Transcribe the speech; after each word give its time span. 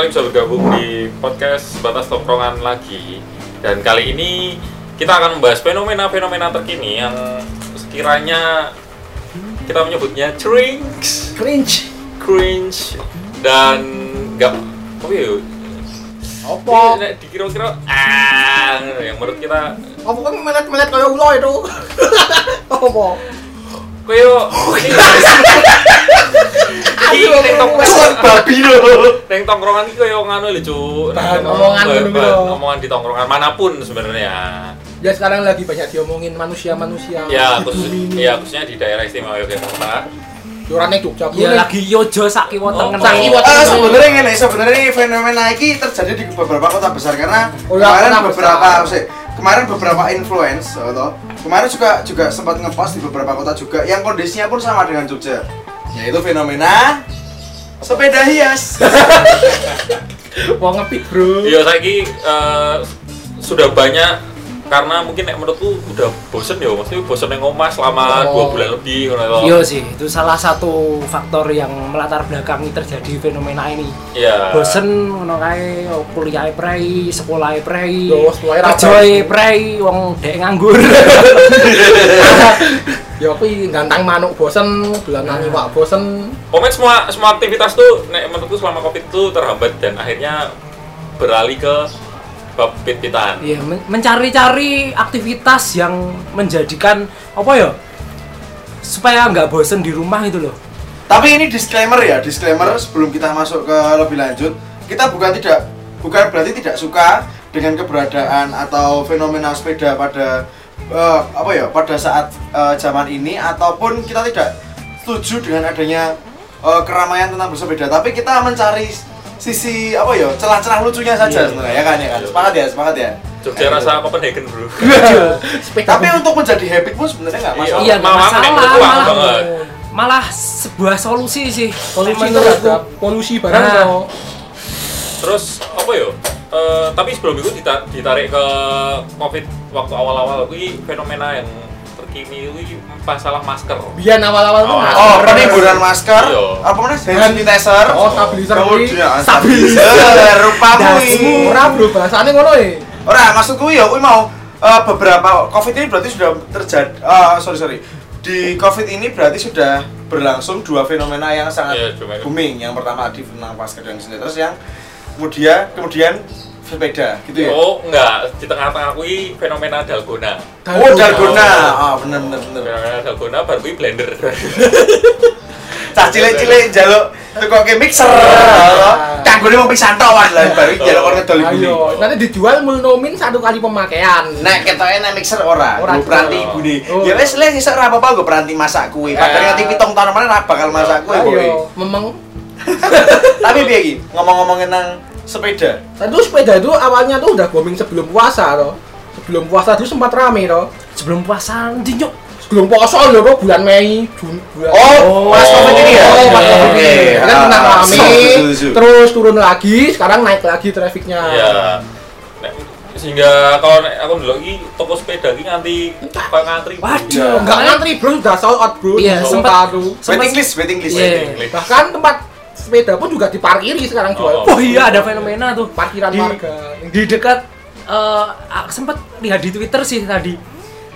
sekali 0.00 0.16
bisa 0.16 0.32
bergabung 0.32 0.64
di 0.80 1.12
podcast 1.20 1.76
Batas 1.84 2.08
Tongkrongan 2.08 2.64
lagi. 2.64 3.20
Dan 3.60 3.84
kali 3.84 4.16
ini 4.16 4.56
kita 4.96 5.12
akan 5.12 5.36
membahas 5.36 5.60
fenomena-fenomena 5.60 6.48
terkini 6.48 7.04
yang 7.04 7.12
sekiranya 7.76 8.72
kita 9.68 9.84
menyebutnya 9.84 10.32
cringe, 10.40 11.36
cringe. 11.36 11.92
Cringe. 12.16 12.96
Dan 13.44 13.84
enggak 14.40 14.56
apa 15.04 15.12
ya? 15.12 15.36
apa? 16.48 16.80
Dikira-kira 17.20 17.76
ah 17.84 18.80
yang 19.04 19.20
menurut 19.20 19.36
kita 19.36 19.76
apa 20.00 20.18
kan 20.24 20.34
melet 20.40 20.88
kayak 20.88 21.12
ulo 21.12 21.28
itu? 21.36 21.54
Apa 22.72 23.20
koyo 24.04 24.48
iki 27.10 27.26
tong- 27.58 27.74
wes. 27.76 27.92
babi 28.22 28.56
lho. 28.62 28.76
Ning 29.26 29.42
tongkrongan 29.42 29.84
iki 29.86 29.96
koyo 29.98 30.22
ngono 30.22 30.46
lho, 30.48 30.60
Cuk. 30.60 31.12
Omongan 31.12 31.84
ngono. 32.06 32.54
Omongan 32.54 32.78
di 32.78 32.88
tongkrongan 32.88 33.26
mana 33.26 33.54
pun 33.54 33.78
sebenarnya. 33.80 34.32
ya 35.00 35.16
sekarang 35.16 35.48
lagi 35.48 35.64
banyak 35.64 35.88
diomongin 35.88 36.36
manusia 36.36 36.76
manusia 36.76 37.24
Ya, 37.26 37.56
khusus 37.64 37.88
ya 38.12 38.36
khususnya 38.36 38.68
di 38.68 38.76
daerah 38.76 39.00
istimewa 39.00 39.40
Yogyakarta. 39.40 40.04
Yorannya 40.68 41.00
Jogja 41.00 41.26
Ya 41.32 41.56
lagi 41.56 41.80
yojo 41.82 42.28
sak 42.28 42.46
kiwa 42.46 42.68
Oh, 42.68 42.92
tengen. 42.92 43.00
sak 43.00 43.16
kiwa. 43.16 43.40
Ah, 43.40 43.64
sebenarnya 43.64 44.20
ini 44.22 44.32
sebenarnya 44.36 44.76
ini 44.76 44.92
fenomena 44.92 45.50
ini 45.50 45.80
terjadi 45.80 46.12
di 46.14 46.24
beberapa 46.30 46.68
kota 46.68 46.92
besar 46.92 47.16
karena 47.16 47.48
Oh, 47.66 47.80
kemarin 47.80 48.12
beberapa 48.22 48.68
kemarin 49.34 49.64
beberapa 49.66 50.02
influence 50.12 50.76
atau 50.76 51.16
kemarin 51.40 51.68
juga 51.68 51.90
juga 52.04 52.24
sempat 52.32 52.60
ngepost 52.60 52.96
di 52.96 53.00
beberapa 53.02 53.32
kota 53.36 53.52
juga 53.56 53.84
yang 53.84 54.04
kondisinya 54.04 54.46
pun 54.46 54.60
sama 54.60 54.86
dengan 54.86 55.08
Jogja. 55.08 55.44
Yaitu 55.98 56.20
fenomena 56.22 57.02
sepeda 57.82 58.22
hias. 58.28 58.78
Mau 60.62 60.70
ngepick 60.78 61.02
bro. 61.10 61.42
Iya, 61.42 61.66
saiki 61.66 62.06
eh, 62.06 62.76
sudah 63.42 63.72
banyak 63.74 64.29
karena 64.70 65.02
mungkin 65.02 65.26
nek 65.26 65.34
menurutku 65.34 65.82
udah 65.90 66.06
bosen 66.30 66.62
ya, 66.62 66.70
maksudnya 66.70 67.02
bosen 67.02 67.26
yang 67.26 67.42
omah 67.42 67.66
selama 67.66 68.22
Oh. 68.30 68.30
dua 68.30 68.44
bulan 68.54 68.68
lebih. 68.78 69.10
Iya 69.42 69.58
sih, 69.66 69.82
itu 69.82 70.06
salah 70.06 70.38
satu 70.38 71.02
faktor 71.10 71.50
yang 71.50 71.68
melatar 71.90 72.22
belakangi 72.30 72.70
terjadi 72.70 73.18
fenomena 73.18 73.66
ini. 73.66 73.90
Iya. 74.14 74.54
Bosen 74.54 75.10
ngono 75.10 75.42
kae 75.42 75.90
kuliah 76.14 76.46
prei, 76.54 77.10
sekolah 77.10 77.58
prei, 77.66 78.14
kerja 78.38 79.26
prei, 79.26 79.82
wong 79.82 80.14
dek 80.22 80.38
nganggur. 80.38 80.78
ya 83.20 83.36
aku 83.36 83.44
gantang 83.68 84.00
manuk 84.00 84.32
bosen 84.32 84.96
bulan 85.04 85.28
nangi 85.28 85.52
wak 85.52 85.68
bosen 85.76 86.32
Pokoknya 86.48 86.72
semua 86.72 86.94
semua 87.12 87.36
aktivitas 87.36 87.76
tuh 87.76 88.08
nek 88.08 88.32
menurutku 88.32 88.56
selama 88.56 88.80
Covid 88.80 89.04
tuh 89.12 89.28
terhambat 89.28 89.76
dan 89.76 89.92
akhirnya 90.00 90.48
beralih 91.20 91.60
ke 91.60 91.76
bab 92.60 92.76
pit-pitan. 92.84 93.40
Iya, 93.40 93.64
men- 93.64 93.80
mencari-cari 93.88 94.92
aktivitas 94.92 95.80
yang 95.80 96.12
menjadikan 96.36 97.08
apa 97.32 97.52
ya? 97.56 97.72
Supaya 98.84 99.24
nggak 99.32 99.48
bosen 99.48 99.80
di 99.80 99.88
rumah 99.88 100.20
itu 100.28 100.36
loh. 100.36 100.52
tapi 101.10 101.26
ini 101.34 101.50
disclaimer 101.50 101.98
ya 102.06 102.22
disclaimer 102.22 102.70
sebelum 102.78 103.10
kita 103.10 103.34
masuk 103.34 103.66
ke 103.66 103.78
lebih 103.98 104.14
lanjut 104.14 104.54
kita 104.86 105.10
bukan 105.10 105.34
tidak 105.34 105.66
bukan 105.98 106.30
berarti 106.30 106.54
tidak 106.62 106.78
suka 106.78 107.26
dengan 107.50 107.74
keberadaan 107.74 108.54
atau 108.54 109.02
fenomena 109.02 109.50
sepeda 109.50 109.98
pada 109.98 110.46
eh, 110.86 111.20
apa 111.34 111.50
ya 111.50 111.66
pada 111.66 111.98
saat 111.98 112.30
eh, 112.54 112.78
zaman 112.78 113.10
ini 113.10 113.34
ataupun 113.34 114.06
kita 114.06 114.22
tidak 114.30 114.54
setuju 115.02 115.42
dengan 115.50 115.74
adanya 115.74 116.14
eh, 116.62 116.82
keramaian 116.86 117.34
tentang 117.34 117.50
bersepeda 117.50 117.90
tapi 117.90 118.14
kita 118.14 118.46
mencari 118.46 118.86
sisi 119.40 119.74
apa 119.92 120.12
ya 120.12 120.28
celah-celah 120.36 120.78
lucunya 120.80 121.16
saja 121.16 121.32
Iya. 121.34 121.48
sebenarnya 121.48 121.72
ya 121.72 121.82
kan 121.82 121.96
ya 121.96 122.08
kan 122.10 122.20
sepakat 122.22 122.52
ya 122.52 122.64
sepakat 122.66 122.94
ya 122.94 123.10
Jogja 123.40 123.72
rasa 123.72 124.04
Copenhagen, 124.04 124.44
Bro. 124.44 124.68
sepeda 125.64 125.96
tapi 125.96 126.12
untuk 126.12 126.36
menjadi 126.36 126.60
habit 126.70 126.92
pun 126.92 127.08
sebenarnya 127.08 127.40
nggak 127.40 127.56
masalah 127.56 127.80
Iya, 127.80 127.94
nggak 127.96 128.04
Malah 128.06 128.20
masalah, 128.22 128.50
malah. 128.52 128.68
aku 128.68 128.78
banget. 128.78 129.44
Malah 129.90 130.24
sebuah 130.28 130.94
solusi 130.94 131.42
sih. 131.48 131.68
Menurutku. 131.96 132.28
terhadap 132.30 132.80
polusi 133.00 133.40
barang 133.40 133.56
Nah. 133.56 134.04
Terus 135.18 135.44
apa 135.66 135.88
ya? 135.90 136.08
Eh, 136.50 136.88
tapi 136.92 137.10
sebelum 137.12 137.38
itu 137.38 137.48
dita- 137.54 137.88
ditarik 137.88 138.28
ke 138.28 138.44
Covid 139.16 139.44
waktu 139.70 139.94
awal-awal 139.94 140.44
kuwi 140.44 140.76
fenomena 140.82 141.32
yang 141.34 141.48
terkini 142.10 142.50
kuwi 142.50 142.74
masalah 143.06 143.38
masker. 143.46 143.78
biar 143.94 144.18
awal-awal 144.18 144.62
tuh 144.66 144.74
Oh. 144.74 144.82
masker. 144.82 144.98
Oh, 144.98 145.16
peniburan 145.22 145.78
masker, 145.78 146.22
Iya. 146.26 146.44
apa 146.66 146.78
namanya? 146.82 146.98
Hand 146.98 147.22
sanitizer. 147.38 147.86
Oh, 147.94 148.08
stabilizer 148.10 148.56
kuwi. 148.66 148.84
Stabilizer. 149.22 150.36
rupamu 150.42 150.90
ora 151.46 151.62
bro 151.70 151.86
bahasanya 151.94 152.30
ngono 152.34 152.52
ya 152.58 152.82
Ora, 153.06 153.32
maksudku 153.32 153.70
ya 153.72 153.86
kuwi 153.88 154.02
mau 154.02 154.26
eh, 154.60 154.80
beberapa 154.84 155.48
Covid 155.48 155.72
ini 155.72 155.86
berarti 155.88 156.08
sudah 156.10 156.34
terjadi 156.50 156.90
eh, 156.98 157.38
sorry 157.38 157.56
sorry. 157.56 157.78
Di 158.20 158.58
Covid 158.60 158.84
ini 158.90 159.08
berarti 159.14 159.38
sudah 159.40 159.80
berlangsung 160.10 160.60
dua 160.60 160.84
fenomena 160.84 161.32
yang 161.32 161.48
sangat 161.48 161.96
Iya, 161.96 162.20
booming. 162.20 162.60
Yang 162.60 162.74
pertama 162.76 163.08
di 163.08 163.22
tentang 163.24 163.54
masker 163.56 163.80
dan 163.80 163.96
sanitizer 163.96 164.50
yang 164.50 164.54
kemudian 165.16 165.72
kemudian 165.72 166.20
sepeda 166.70 167.18
gitu 167.26 167.38
ya. 167.42 167.50
Oh, 167.50 167.82
enggak, 167.82 168.30
di 168.38 168.46
tengah-tengah 168.46 168.94
kuwi 168.94 169.34
fenomena 169.34 169.82
dalgona. 169.82 170.38
Oh, 170.70 170.90
dalgona. 170.94 171.48
Ah, 171.74 171.94
bener 171.98 172.22
bener 172.22 172.38
bener. 172.38 172.62
Fenomena 172.62 172.98
dalgona 173.02 173.38
baru 173.42 173.58
kuwi 173.58 173.74
blender. 173.74 174.10
Cah 175.90 176.06
cilik-cilik 176.06 176.70
njaluk 176.70 177.04
tukoke 177.34 177.74
mixer. 177.74 178.06
Kanggone 179.26 179.58
mau 179.58 179.66
pisan 179.66 179.98
tok 179.98 180.14
wan 180.14 180.30
lah 180.30 180.46
baru 180.54 180.72
njaluk 180.78 181.02
kon 181.02 181.14
ngedol 181.18 181.40
ayo 181.50 181.74
nanti 181.98 182.14
dijual 182.22 182.62
mulnomin 182.62 183.18
satu 183.18 183.42
kali 183.42 183.58
pemakaian 183.58 184.30
Nek 184.38 184.62
ketoke 184.62 185.02
nek 185.02 185.12
mixer 185.18 185.42
ora, 185.42 185.82
Ora 185.82 185.98
peranti 185.98 186.38
ibune. 186.38 186.86
Oh. 186.86 187.02
Ya 187.02 187.18
wis 187.18 187.34
le 187.34 187.50
iso 187.58 187.74
ora 187.74 187.90
apa-apa 187.90 188.14
nggo 188.14 188.22
peranti 188.22 188.54
masak 188.54 188.94
kuwi. 188.94 189.18
Padahal 189.18 189.34
Eh. 189.34 189.44
nganti 189.50 189.62
pitung 189.66 189.90
tahun 189.90 190.14
mana 190.14 190.26
ora 190.30 190.38
bakal 190.46 190.68
masak 190.70 191.02
kuwi 191.02 191.18
kowe. 191.18 191.34
ayo 191.42 191.56
memang 191.74 192.04
Tapi 193.44 193.58
piye 193.66 193.78
iki? 193.82 193.94
Ngomong-ngomongin 194.14 194.68
nang 194.68 194.86
sepeda. 195.24 195.80
Tadi 195.96 196.10
tuh 196.10 196.22
sepeda 196.22 196.56
itu 196.56 196.70
awalnya 196.70 197.16
tuh 197.18 197.34
udah 197.34 197.46
booming 197.48 197.74
sebelum 197.74 198.06
puasa 198.08 198.56
toh. 198.56 198.74
Sebelum 199.20 199.46
puasa 199.46 199.74
itu 199.74 199.84
sempat 199.84 200.10
rame 200.12 200.46
toh. 200.46 200.68
Sebelum 200.94 201.20
puasa 201.22 201.74
dinyo. 201.80 202.08
Sebelum 202.40 202.66
puasa 202.66 203.06
loh 203.14 203.22
toh 203.22 203.36
bulan 203.46 203.62
Mei, 203.62 204.10
Jun, 204.18 204.34
bulan 204.58 204.74
Oh, 204.74 205.30
pas 205.30 205.46
Covid 205.46 205.76
ini 205.76 205.92
ya. 205.94 206.02
Oh, 206.10 206.26
pas. 206.34 206.42
Covid 206.42 206.82
ini. 206.82 207.14
Kan 207.14 207.28
Ah, 207.30 207.38
pernah 207.46 207.60
rame, 207.62 207.86
setuju, 207.86 208.26
setuju. 208.50 208.66
terus 208.74 209.08
turun 209.14 209.36
lagi, 209.38 209.78
sekarang 209.94 210.26
naik 210.26 210.42
lagi 210.42 210.68
trafiknya. 210.74 211.20
Iya. 211.30 211.50
Sehingga 212.98 213.56
kalau 213.62 213.80
aku 213.80 214.12
dulu 214.20 214.34
iki 214.44 214.60
toko 214.76 214.92
sepeda 214.92 215.32
iki 215.32 215.46
nganti 215.46 215.76
kok 216.10 216.42
ngantri. 216.42 216.74
Waduh, 216.82 217.40
Enggak 217.40 217.58
ngantri 217.64 217.90
bro, 217.96 218.18
udah 218.18 218.36
sold 218.36 218.58
out 218.60 218.74
bro. 218.82 218.98
Iya, 219.00 219.24
tuh. 219.24 219.96
Waiting 220.04 220.32
list, 220.36 220.52
waiting 220.58 220.78
list. 220.82 220.98
Iya. 220.98 221.06
Waiting 221.06 221.38
list. 221.40 221.52
Bahkan 221.54 221.84
tempat 221.96 222.16
sepeda 222.60 223.00
pun 223.00 223.08
juga 223.08 223.32
diparkiri 223.32 223.80
sekarang 223.88 224.12
jual. 224.12 224.44
Oh. 224.44 224.56
Oh 224.56 224.58
iya 224.60 224.92
ada 224.92 225.00
fenomena 225.00 225.56
tuh. 225.56 225.72
Parkiran 225.72 226.12
Di- 226.12 226.20
warga. 226.20 226.52
Di 226.92 227.02
dekat 227.08 227.38
eh 227.88 228.26
aku 228.52 228.70
sempat 228.70 229.00
lihat 229.24 229.40
di 229.40 229.50
Twitter 229.50 229.80
sih 229.82 230.04
tadi. 230.04 230.36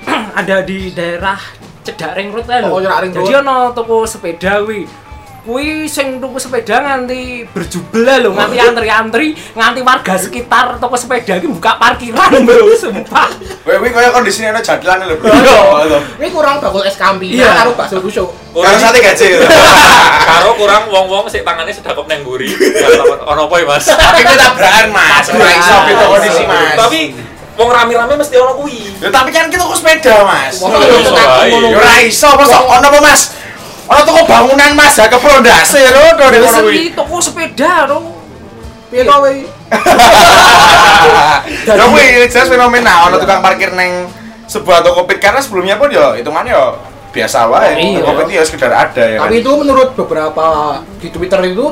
ada 0.40 0.60
di 0.60 0.92
daerah 0.92 1.40
Cedak 1.84 2.12
Ring 2.16 2.30
Road 2.32 2.44
kan. 2.44 2.68
Oh, 2.68 2.80
Cedak 2.80 3.00
Ring 3.08 3.12
Jadi 3.16 3.32
ono 3.40 3.72
toko 3.72 4.04
sepeda 4.04 4.60
kuwi. 4.60 5.03
Kuwi 5.44 5.84
sing 5.84 6.24
tuku 6.24 6.40
sepeda 6.40 6.80
nganti 6.80 7.44
berjubel 7.52 8.24
lho, 8.24 8.32
nganti 8.32 8.56
antri-antri, 8.56 9.36
nganti 9.52 9.84
warga 9.84 10.16
sekitar 10.16 10.80
toko 10.80 10.96
sepeda 10.96 11.36
iki 11.36 11.44
buka 11.52 11.76
parkiran, 11.76 12.32
Bro, 12.48 12.72
sumpah. 12.72 13.28
Kowe 13.60 13.76
kuwi 13.76 13.92
koyo 13.92 14.08
kondisine 14.08 14.48
ana 14.48 14.64
jadlan 14.64 15.04
lho, 15.04 15.20
Bro. 15.20 15.28
Iya. 15.28 15.84
Lho. 15.84 15.98
Ini 16.16 16.32
kurang 16.32 16.64
bakul 16.64 16.80
es 16.88 16.96
kampi, 16.96 17.36
Iya. 17.36 17.60
karo 17.60 17.76
bakso 17.76 18.00
tusuk. 18.00 18.32
Kalau 18.56 18.78
sate 18.80 19.04
gaje. 19.04 19.44
Karo 20.32 20.56
kurang 20.56 20.88
wong-wong 20.88 21.28
sik 21.28 21.44
tangane 21.44 21.68
sedakop 21.68 22.08
nang 22.08 22.24
mburi. 22.24 22.48
Ono 23.36 23.44
apa 23.44 23.54
ya, 23.60 23.64
Mas? 23.68 23.84
Tapi 23.84 24.24
kita 24.24 24.48
tabrakan, 24.48 24.88
Mas. 24.96 25.26
Ora 25.28 25.52
iso 25.52 25.76
gitu 25.84 26.04
kondisi, 26.08 26.42
Mas. 26.48 26.76
Tapi 26.80 27.00
wong 27.60 27.68
rame-rame 27.68 28.16
mesti 28.16 28.40
ono 28.40 28.56
kuwi. 28.64 28.96
Ya 28.96 29.12
tapi 29.12 29.28
kan 29.28 29.52
kita 29.52 29.60
kok 29.60 29.76
sepeda, 29.76 30.24
Mas. 30.24 30.56
Oh. 30.64 30.72
Ya 30.72 31.76
ora 31.76 32.00
iso, 32.00 32.32
Mas. 32.32 32.48
Ono 32.48 32.80
apa, 32.88 32.98
Mas? 33.04 33.43
Ono 33.84 34.00
toko 34.04 34.20
bangunan, 34.24 34.70
Mas. 34.72 34.96
Ya 34.96 35.06
keprondase 35.12 35.80
lho, 35.84 36.04
do 36.16 36.24
Terus 36.32 36.44
ngono 36.48 36.60
kuwi. 36.64 36.92
toko 36.96 37.16
sepeda 37.20 37.84
dong. 37.88 38.04
Piye 38.88 39.02
kowe? 39.04 39.32
Ya 41.64 41.84
kuwi 41.92 42.04
jelas 42.30 42.48
fenomena 42.48 43.10
ono 43.10 43.20
tukang 43.20 43.44
parkir 43.44 43.74
neng 43.76 44.08
sebuah 44.48 44.84
toko 44.84 45.04
pit 45.08 45.18
karena 45.20 45.40
sebelumnya 45.40 45.76
pun 45.76 45.92
ya 45.92 46.16
hitungannya 46.16 46.52
ya 46.54 46.64
biasa 47.12 47.48
wae. 47.50 47.72
Iya. 47.76 48.00
Toko 48.00 48.12
pit 48.24 48.28
ya 48.40 48.42
sekedar 48.46 48.72
ada 48.72 49.04
ya 49.04 49.18
kan. 49.20 49.28
Tapi 49.28 49.36
itu 49.44 49.50
menurut 49.52 49.88
beberapa 49.98 50.46
di 51.00 51.08
Twitter 51.12 51.40
itu 51.44 51.68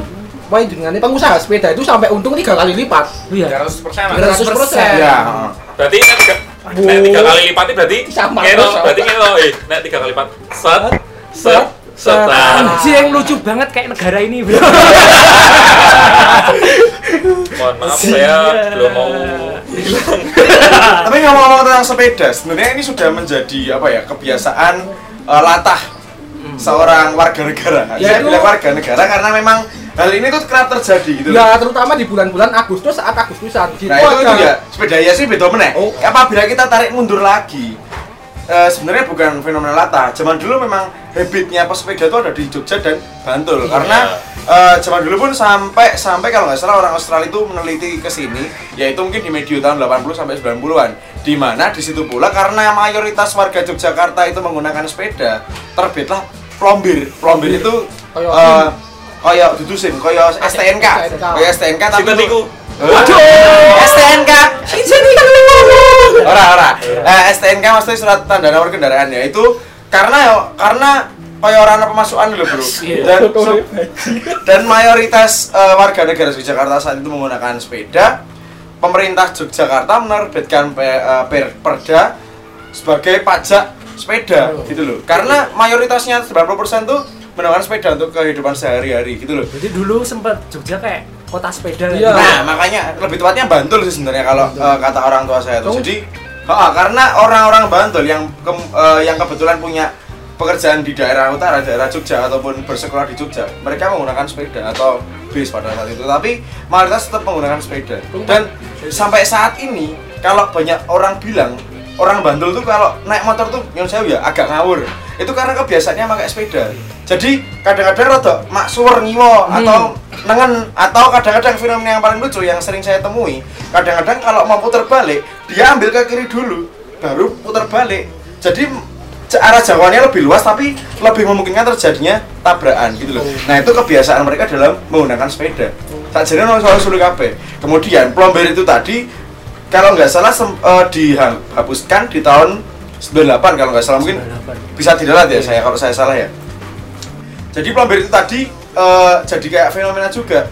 Wah, 0.52 0.60
dengan 0.68 0.92
pengusaha 0.92 1.40
sepeda 1.40 1.72
itu 1.72 1.80
sampai 1.80 2.12
untung 2.12 2.36
tiga 2.36 2.52
kali 2.52 2.76
lipat. 2.76 3.08
Iya. 3.32 3.64
300 3.64 3.72
persen 3.80 4.04
lah. 4.04 4.36
300%. 4.36 5.00
Ya. 5.00 5.16
Berarti 5.80 5.96
nek 5.96 6.16
tiga, 6.20 6.34
nek 6.76 6.98
tiga 7.08 7.20
kali 7.24 7.40
lipat 7.48 7.64
itu 7.64 7.76
berarti 7.80 7.98
Sama 8.12 8.40
terus. 8.44 8.72
berarti 8.84 9.00
keno, 9.00 9.28
eh, 9.40 9.52
nek 9.64 9.80
tiga 9.80 9.96
kali 10.04 10.12
lipat, 10.12 10.28
set, 10.52 10.82
set, 11.32 11.64
Setan. 11.94 12.28
Anjing 12.28 13.12
lucu 13.12 13.34
banget 13.40 13.68
kayak 13.70 13.88
negara 13.92 14.18
ini, 14.20 14.42
Bro. 14.42 14.56
Mohon 17.52 17.74
maaf 17.78 17.98
saya 18.00 18.36
belum 18.74 18.90
mau 18.90 19.08
bilang. 19.70 20.20
Tapi 21.06 21.16
ngomong-ngomong 21.22 21.62
tentang 21.62 21.86
sepeda, 21.86 22.28
sebenarnya 22.34 22.70
ini 22.74 22.82
sudah 22.82 23.08
menjadi 23.12 23.60
apa 23.78 23.86
ya 23.92 24.00
kebiasaan 24.08 24.74
eh, 25.28 25.42
latah 25.42 25.80
seorang 26.58 27.14
warga 27.14 27.42
negara. 27.46 27.82
Ya, 27.96 28.18
Saya 28.18 28.18
itu- 28.20 28.26
bilang 28.32 28.42
warga 28.42 28.68
negara 28.74 29.02
karena 29.06 29.28
memang 29.30 29.58
hal 29.94 30.10
ini 30.10 30.26
tuh 30.32 30.42
kerap 30.48 30.66
terjadi 30.72 31.12
gitu. 31.22 31.28
Ya 31.30 31.54
terutama 31.60 31.94
di 31.94 32.04
bulan-bulan 32.08 32.50
Agustus 32.50 32.98
saat 32.98 33.14
Agustusan. 33.14 33.76
Gitu 33.78 33.92
Nah 33.92 34.00
itu, 34.00 34.26
itu 34.26 34.34
ya 34.42 34.52
sepeda 34.72 34.96
ya 34.98 35.12
sih 35.14 35.26
beda 35.30 35.46
meneh. 35.52 35.76
Oh. 35.78 35.92
Apabila 36.02 36.42
kita 36.48 36.66
tarik 36.66 36.90
mundur 36.90 37.22
lagi, 37.22 37.76
eh, 38.48 38.68
sebenarnya 38.70 39.04
bukan 39.06 39.42
fenomena 39.44 39.74
latah. 39.74 40.10
Zaman 40.14 40.38
dulu 40.38 40.66
memang 40.66 40.90
habitnya 41.14 41.68
pesepeda 41.68 42.08
itu 42.08 42.16
ada 42.16 42.32
di 42.34 42.44
Jogja 42.50 42.80
dan 42.82 42.98
Bantul. 43.22 43.68
Karena 43.70 44.18
eh, 44.46 44.76
zaman 44.82 45.02
dulu 45.06 45.28
pun 45.28 45.30
sampai 45.30 45.94
sampai 45.94 46.34
kalau 46.34 46.50
nggak 46.50 46.58
salah 46.58 46.82
orang 46.82 46.94
Australia 46.96 47.28
itu 47.30 47.40
meneliti 47.46 47.90
ke 48.02 48.10
sini, 48.10 48.48
yaitu 48.74 48.98
mungkin 49.02 49.22
di 49.22 49.30
medio 49.30 49.62
tahun 49.62 49.78
80 49.78 50.18
sampai 50.18 50.34
90-an. 50.40 50.90
Di 51.22 51.34
mana 51.38 51.70
di 51.70 51.82
situ 51.84 52.02
pula 52.06 52.34
karena 52.34 52.74
mayoritas 52.74 53.30
warga 53.38 53.62
Yogyakarta 53.62 54.26
itu 54.26 54.42
menggunakan 54.42 54.82
sepeda, 54.90 55.46
terbitlah 55.78 56.26
plombir. 56.58 57.10
Plombir 57.22 57.62
itu 57.62 57.86
eh, 58.18 58.66
kayak 59.22 59.54
dudusin, 59.62 59.94
kayak 60.02 60.34
STNK, 60.42 60.86
STNK. 61.14 61.24
kayak 61.38 61.50
STNK 61.54 61.82
tapi 61.94 62.02
Sintetiku. 62.02 62.40
Waduh, 62.82 63.18
STNK. 63.86 64.32
Ora 66.20 66.42
ora. 66.52 66.68
Eh, 66.82 67.22
STNK 67.32 67.64
maksudnya 67.70 67.96
surat 67.96 68.20
tanda 68.24 68.48
nomor 68.48 68.68
kendaraan 68.68 69.08
ya 69.08 69.22
itu 69.22 69.40
karena 69.88 70.18
ya 70.18 70.34
karena 70.54 70.90
kayak 71.38 71.58
orang 71.58 71.74
ana 71.76 71.86
pemasukan 71.88 72.28
lho, 72.32 72.44
Bro. 72.44 72.64
Iya. 72.80 72.96
Dan 73.02 73.20
so- 73.32 73.66
dan 74.42 74.60
mayoritas 74.64 75.50
eh, 75.50 75.74
warga 75.74 76.02
negara 76.02 76.30
Yogyakarta 76.30 76.76
saat 76.78 76.96
itu 76.98 77.08
menggunakan 77.08 77.58
sepeda. 77.58 78.22
Pemerintah 78.78 79.30
Yogyakarta 79.30 79.94
menerbitkan 80.00 80.70
pe- 80.70 80.82
eh, 81.02 81.24
per- 81.26 81.54
perda 81.56 82.14
sebagai 82.70 83.20
pajak 83.20 83.64
sepeda 83.94 84.54
gitu 84.64 84.82
loh. 84.82 84.98
Karena 85.02 85.50
mayoritasnya 85.52 86.22
90% 86.22 86.46
tuh 86.84 87.00
menggunakan 87.32 87.60
sepeda 87.60 87.88
untuk 87.92 88.10
kehidupan 88.12 88.54
sehari-hari 88.54 89.16
gitu 89.16 89.34
loh. 89.34 89.46
Jadi 89.46 89.68
dulu 89.68 90.02
sempat 90.02 90.40
Jogja 90.48 90.78
kayak 90.78 91.04
kota 91.32 91.49
sepeda 91.49 91.88
Iya. 91.88 91.96
gitu. 91.96 92.12
Nah, 92.12 92.38
makanya 92.44 92.81
lebih 93.00 93.17
tepatnya 93.17 93.44
Bantul 93.49 93.81
sih 93.88 93.93
sebenarnya 93.96 94.25
kalau 94.25 94.46
eh, 94.52 94.76
kata 94.79 95.00
orang 95.00 95.25
tua 95.25 95.40
saya. 95.40 95.64
Oh. 95.64 95.73
Jadi, 95.73 96.05
ha, 96.44 96.69
karena 96.70 97.05
orang-orang 97.19 97.64
Bantul 97.67 98.05
yang 98.05 98.29
ke- 98.44 98.52
eh, 98.76 99.00
yang 99.02 99.17
kebetulan 99.17 99.56
punya 99.56 99.88
pekerjaan 100.37 100.82
di 100.82 100.93
daerah 100.93 101.31
utara, 101.31 101.62
daerah 101.62 101.87
Jogja 101.87 102.26
ataupun 102.26 102.67
bersekolah 102.67 103.06
di 103.06 103.14
Jogja, 103.14 103.49
mereka 103.62 103.88
menggunakan 103.88 104.26
sepeda 104.26 104.69
atau 104.69 105.00
bis 105.31 105.49
pada 105.49 105.73
saat 105.73 105.88
itu. 105.88 106.02
Tapi 106.02 106.43
mayoritas 106.67 107.08
tetap 107.08 107.23
menggunakan 107.23 107.56
sepeda. 107.56 107.96
Dan 108.26 108.50
sampai 108.90 109.23
saat 109.23 109.56
ini 109.56 109.94
kalau 110.19 110.50
banyak 110.50 110.82
orang 110.87 111.17
bilang 111.17 111.56
orang 112.00 112.24
Bantul 112.24 112.56
tuh 112.56 112.64
kalau 112.64 112.96
naik 113.04 113.24
motor 113.24 113.48
tuh 113.52 113.62
yang 113.76 113.84
saya 113.84 114.04
ya 114.06 114.18
agak 114.24 114.48
ngawur. 114.48 114.84
Itu 115.20 115.32
karena 115.36 115.52
kebiasaannya 115.56 116.08
pakai 116.08 116.26
sepeda. 116.28 116.64
Jadi 117.04 117.44
kadang-kadang 117.60 118.06
rada 118.16 118.34
maksuwer 118.48 119.04
ngiwo 119.04 119.50
atau 119.50 119.92
nengen 120.26 120.70
atau 120.74 121.04
kadang-kadang 121.10 121.54
fenomena 121.58 121.98
yang 121.98 122.02
paling 122.02 122.18
lucu 122.22 122.40
yang 122.46 122.62
sering 122.62 122.82
saya 122.84 123.02
temui 123.02 123.42
kadang-kadang 123.74 124.22
kalau 124.22 124.46
mau 124.46 124.62
putar 124.62 124.86
balik 124.86 125.26
dia 125.50 125.74
ambil 125.74 125.90
ke 125.90 126.00
kiri 126.06 126.26
dulu 126.30 126.70
baru 127.02 127.34
putar 127.42 127.66
balik 127.66 128.06
jadi 128.38 128.70
arah 129.32 129.64
jangkauannya 129.64 130.12
lebih 130.12 130.28
luas 130.28 130.44
tapi 130.44 130.76
lebih 130.76 131.24
memungkinkan 131.24 131.64
terjadinya 131.74 132.20
tabrakan 132.44 132.94
gitu 133.00 133.18
loh 133.18 133.24
nah 133.48 133.58
itu 133.58 133.70
kebiasaan 133.72 134.22
mereka 134.22 134.46
dalam 134.46 134.78
menggunakan 134.92 135.26
sepeda 135.26 135.72
tak 136.12 136.28
jadi 136.28 136.44
ono 136.44 136.60
soal 136.60 136.76
sulit 136.76 137.00
kabeh. 137.00 137.32
kemudian 137.56 138.12
plomber 138.12 138.44
itu 138.44 138.60
tadi 138.68 139.08
kalau 139.72 139.96
nggak 139.96 140.10
salah 140.12 140.28
sem- 140.28 140.60
eh, 140.60 140.84
dihapuskan 140.92 142.12
di 142.12 142.20
tahun 142.20 142.60
98 143.00 143.56
kalau 143.56 143.70
nggak 143.72 143.84
salah. 143.84 143.98
Mungkin 143.98 144.20
bisa 144.76 144.92
didalat 144.94 145.32
ya 145.32 145.40
saya 145.40 145.64
kalau 145.64 145.74
saya 145.80 145.96
salah 145.96 146.14
ya. 146.14 146.28
Jadi 147.56 147.72
plomber 147.72 148.04
itu 148.04 148.12
tadi 148.12 148.46
eh, 148.52 149.14
jadi 149.24 149.46
kayak 149.48 149.70
fenomena 149.72 150.12
juga. 150.12 150.46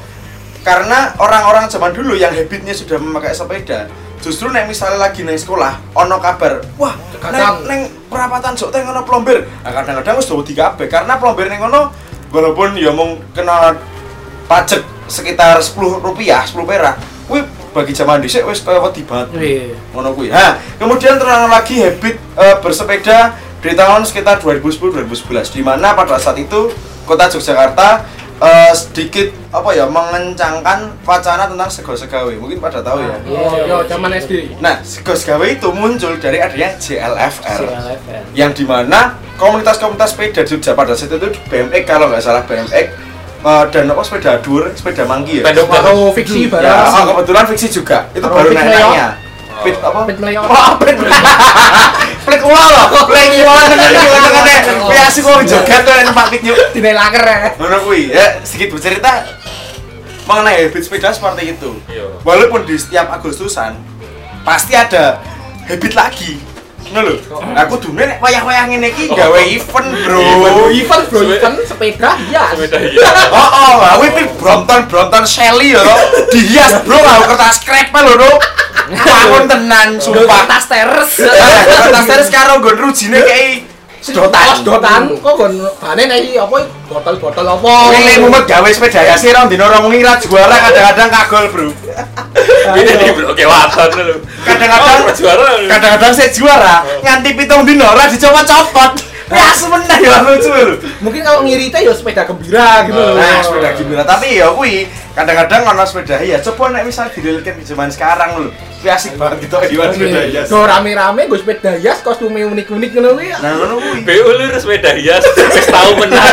Karena 0.60 1.16
orang-orang 1.20 1.68
zaman 1.68 1.92
dulu 1.92 2.16
yang 2.16 2.32
habitnya 2.32 2.72
sudah 2.72 3.00
memakai 3.00 3.32
sepeda 3.32 3.88
justru 4.20 4.52
nek 4.52 4.68
misalnya 4.68 5.00
lagi 5.00 5.24
neng 5.24 5.36
sekolah 5.40 5.96
ono 5.96 6.20
kabar 6.20 6.60
wah 6.76 6.92
neng, 7.32 7.64
neng 7.64 7.80
perapatan 8.12 8.52
sok 8.52 8.68
teng 8.68 8.84
ono 8.84 9.00
plomber 9.00 9.48
nah, 9.64 9.72
kadang-kadang 9.72 10.20
wis 10.20 10.28
wedi 10.28 10.52
kabeh 10.52 10.86
karena 10.92 11.16
plomber 11.16 11.48
neng 11.48 11.64
ono 11.64 11.88
walaupun 12.28 12.76
ya 12.76 12.92
mau 12.92 13.16
kena 13.32 13.72
pajak 14.44 14.84
sekitar 15.08 15.58
10 15.64 16.04
rupiah 16.04 16.44
10 16.44 16.68
perak 16.68 17.00
wih 17.32 17.48
bagi 17.70 17.92
zaman 17.92 18.18
dhisik 18.18 18.42
wis 18.42 18.60
kaya 18.60 18.78
wedi 18.78 19.02
banget 19.02 19.28
Iya. 19.34 19.74
ngono 19.90 20.10
kuwi. 20.10 20.28
Nah, 20.28 20.58
kemudian 20.76 21.16
terang 21.16 21.46
lagi 21.46 21.78
habit 21.78 22.16
eh, 22.34 22.56
bersepeda 22.58 23.18
di 23.60 23.72
tahun 23.72 24.02
sekitar 24.02 24.40
2010-2011 24.40 25.06
di 25.50 25.60
mana 25.60 25.92
pada 25.92 26.16
saat 26.16 26.34
itu 26.36 26.72
kota 27.04 27.26
Yogyakarta 27.26 28.02
eh, 28.38 28.72
sedikit 28.72 29.30
apa 29.50 29.70
ya 29.70 29.84
mengencangkan 29.84 30.96
wacana 31.00 31.44
tentang 31.44 31.68
sego 31.68 31.92
segawe. 31.92 32.32
Mungkin 32.32 32.58
pada 32.58 32.80
tahu 32.80 32.98
ya. 32.98 33.16
Oh, 33.28 33.54
yo 33.60 33.76
zaman 33.84 34.10
SD. 34.14 34.58
Nah, 34.58 34.80
sego 34.80 35.12
segawe 35.12 35.44
itu 35.44 35.68
muncul 35.70 36.16
dari 36.16 36.38
adanya 36.38 36.74
JLFR 36.74 37.60
CLFR. 37.60 38.22
yang 38.32 38.50
di 38.50 38.64
mana 38.64 39.14
komunitas-komunitas 39.36 40.12
sepeda 40.12 40.40
di 40.40 40.48
Jogja 40.48 40.72
pada 40.72 40.92
saat 40.92 41.12
itu 41.12 41.28
BMX 41.46 41.82
kalau 41.84 42.08
nggak 42.08 42.20
salah 42.20 42.42
BMX 42.42 43.09
eh, 43.40 43.64
dan 43.72 43.84
apa 43.88 44.02
sepeda 44.04 44.32
dur, 44.40 44.68
sepeda 44.72 45.04
manggi 45.04 45.40
ya. 45.40 45.44
Pendek 45.48 45.66
Atau 45.68 46.12
fiksi 46.12 46.46
Ya, 46.46 46.52
barang. 46.52 46.88
oh, 46.92 47.02
kebetulan 47.16 47.44
fiksi 47.48 47.68
juga. 47.72 47.98
Itu 48.12 48.26
baru 48.26 48.48
Fit 48.48 48.56
naik-naiknya. 48.56 49.08
Fit 49.60 49.76
apa? 49.76 49.98
Pit 50.08 50.18
meleot. 50.18 50.48
Oh, 50.48 50.70
pit 50.80 50.96
Pit 52.20 52.40
ulah 52.44 52.66
loh. 52.70 52.86
Play 53.08 53.44
ulah 53.44 53.64
dengan 53.68 53.88
dengan 53.92 54.76
Kowe 54.80 54.96
asik 54.96 55.22
kok 55.24 55.42
joget 55.44 55.80
tuh 55.84 55.92
numpak 56.04 56.26
pit 56.32 56.42
yuk. 56.48 56.56
Dine 56.72 56.92
laker 56.96 57.24
ya. 57.24 57.38
Ngono 57.60 57.76
kuwi. 57.84 58.08
Ya, 58.08 58.40
sedikit 58.44 58.76
bercerita 58.76 59.24
mengenai 60.24 60.68
habit 60.70 60.82
sepeda 60.84 61.10
seperti 61.10 61.58
itu. 61.58 61.70
Iya. 61.90 62.06
Walaupun 62.22 62.64
di 62.64 62.78
setiap 62.78 63.10
Agustusan 63.10 63.76
pasti 64.46 64.72
ada 64.72 65.20
habit 65.66 65.92
lagi. 65.92 66.38
Ngono 66.90 67.10
lho. 67.10 67.38
Aku 67.66 67.74
dune 67.78 68.02
nek 68.02 68.18
wayah-wayah 68.18 68.64
ngene 68.66 68.90
iki 68.90 69.06
gawe 69.10 69.40
event, 69.46 69.88
Bro. 70.06 70.18
Event 70.74 71.04
bro, 71.06 71.20
event 71.22 71.56
sepeda 71.62 72.18
ya. 72.30 72.50
Sepeda 72.54 72.78
iya. 72.82 73.10
Oh, 73.30 73.50
oh, 73.50 73.74
aku 73.94 74.02
itu 74.10 74.22
Brompton, 74.38 74.90
Brompton 74.90 75.24
Shelly 75.26 75.74
ya, 75.74 75.82
dihias 76.34 76.82
bro, 76.82 76.98
aku 77.14 77.34
kertas 77.34 77.62
krep 77.62 77.94
lho, 77.94 78.14
loh. 78.18 78.36
Bangun 78.90 79.46
tenan, 79.46 79.88
sumpah. 80.02 80.50
Tas 80.50 80.66
teres. 80.66 81.10
Kertas 81.14 82.04
teres 82.10 82.28
karo 82.30 82.58
nggon 82.58 82.76
rujine 82.78 83.22
kayak 83.22 83.49
sedotan. 84.10 84.44
Sedotan 84.58 85.02
kok 85.22 85.34
gon 85.38 85.52
bane 85.78 86.02
nek 86.10 86.18
iki 86.26 86.36
apa 86.36 86.56
botol-botol 86.90 87.46
apa. 87.46 87.72
Pilih 87.94 88.16
mumet 88.26 88.44
gawe 88.44 88.68
sepeda 88.74 89.00
ya 89.06 89.14
sih, 89.14 89.30
dino 89.30 89.64
rong 89.70 89.86
wengi 89.88 90.02
ra 90.02 90.18
juara 90.18 90.56
kadang-kadang 90.68 91.08
kagol 91.08 91.44
bro. 91.54 91.68
Ini 92.78 92.92
di 92.98 93.08
blok 93.14 93.38
waton 93.38 93.90
lho. 93.98 94.16
Kadang-kadang 94.46 94.98
Oh, 95.06 95.12
juara. 95.14 95.48
kadang-kadang 95.66 96.12
saya 96.14 96.28
juara 96.30 96.74
nganti 97.02 97.30
pitung 97.34 97.62
dino 97.66 97.86
ora 97.86 98.06
dicopot-copot. 98.10 99.09
Ya 99.30 99.54
semenah 99.54 99.98
ya 100.02 100.26
lucu 100.26 100.50
lho. 100.50 100.74
Mungkin 101.06 101.22
kalau 101.22 101.46
ngirite 101.46 101.78
ya 101.78 101.94
sepeda 101.94 102.26
gembira 102.26 102.82
gitu. 102.82 102.98
Oh. 102.98 103.14
Nah, 103.14 103.38
sepeda 103.46 103.78
gimana? 103.78 104.02
Tapi 104.02 104.42
ya 104.42 104.50
kuwi 104.50 104.90
kadang-kadang 105.14 105.70
ono 105.70 105.86
sepeda 105.86 106.18
ya 106.18 106.42
coba 106.42 106.74
nek 106.74 106.82
misal 106.82 107.06
direlkan 107.14 107.54
di 107.54 107.62
zaman 107.62 107.94
sekarang 107.94 108.30
lho. 108.42 108.50
Kuwi 108.82 108.90
asik 108.90 109.14
banget 109.14 109.46
gitu 109.46 109.54
di 109.70 109.78
sepeda 109.78 110.20
ya. 110.26 110.42
Do 110.50 110.66
rame-rame 110.66 111.30
gue 111.30 111.38
sepeda 111.38 111.78
hias 111.78 112.02
kostumnya 112.02 112.42
unik-unik 112.50 112.90
ngono 112.90 113.08
kuwi. 113.14 113.30
Nah, 113.38 113.52
ngono 113.54 113.74
kuwi. 113.78 113.98
BU 114.02 114.30
lu 114.34 114.44
sepeda 114.58 114.90
hias 114.98 115.22
wis 115.22 115.66
tau 115.70 115.94
menang. 115.94 116.26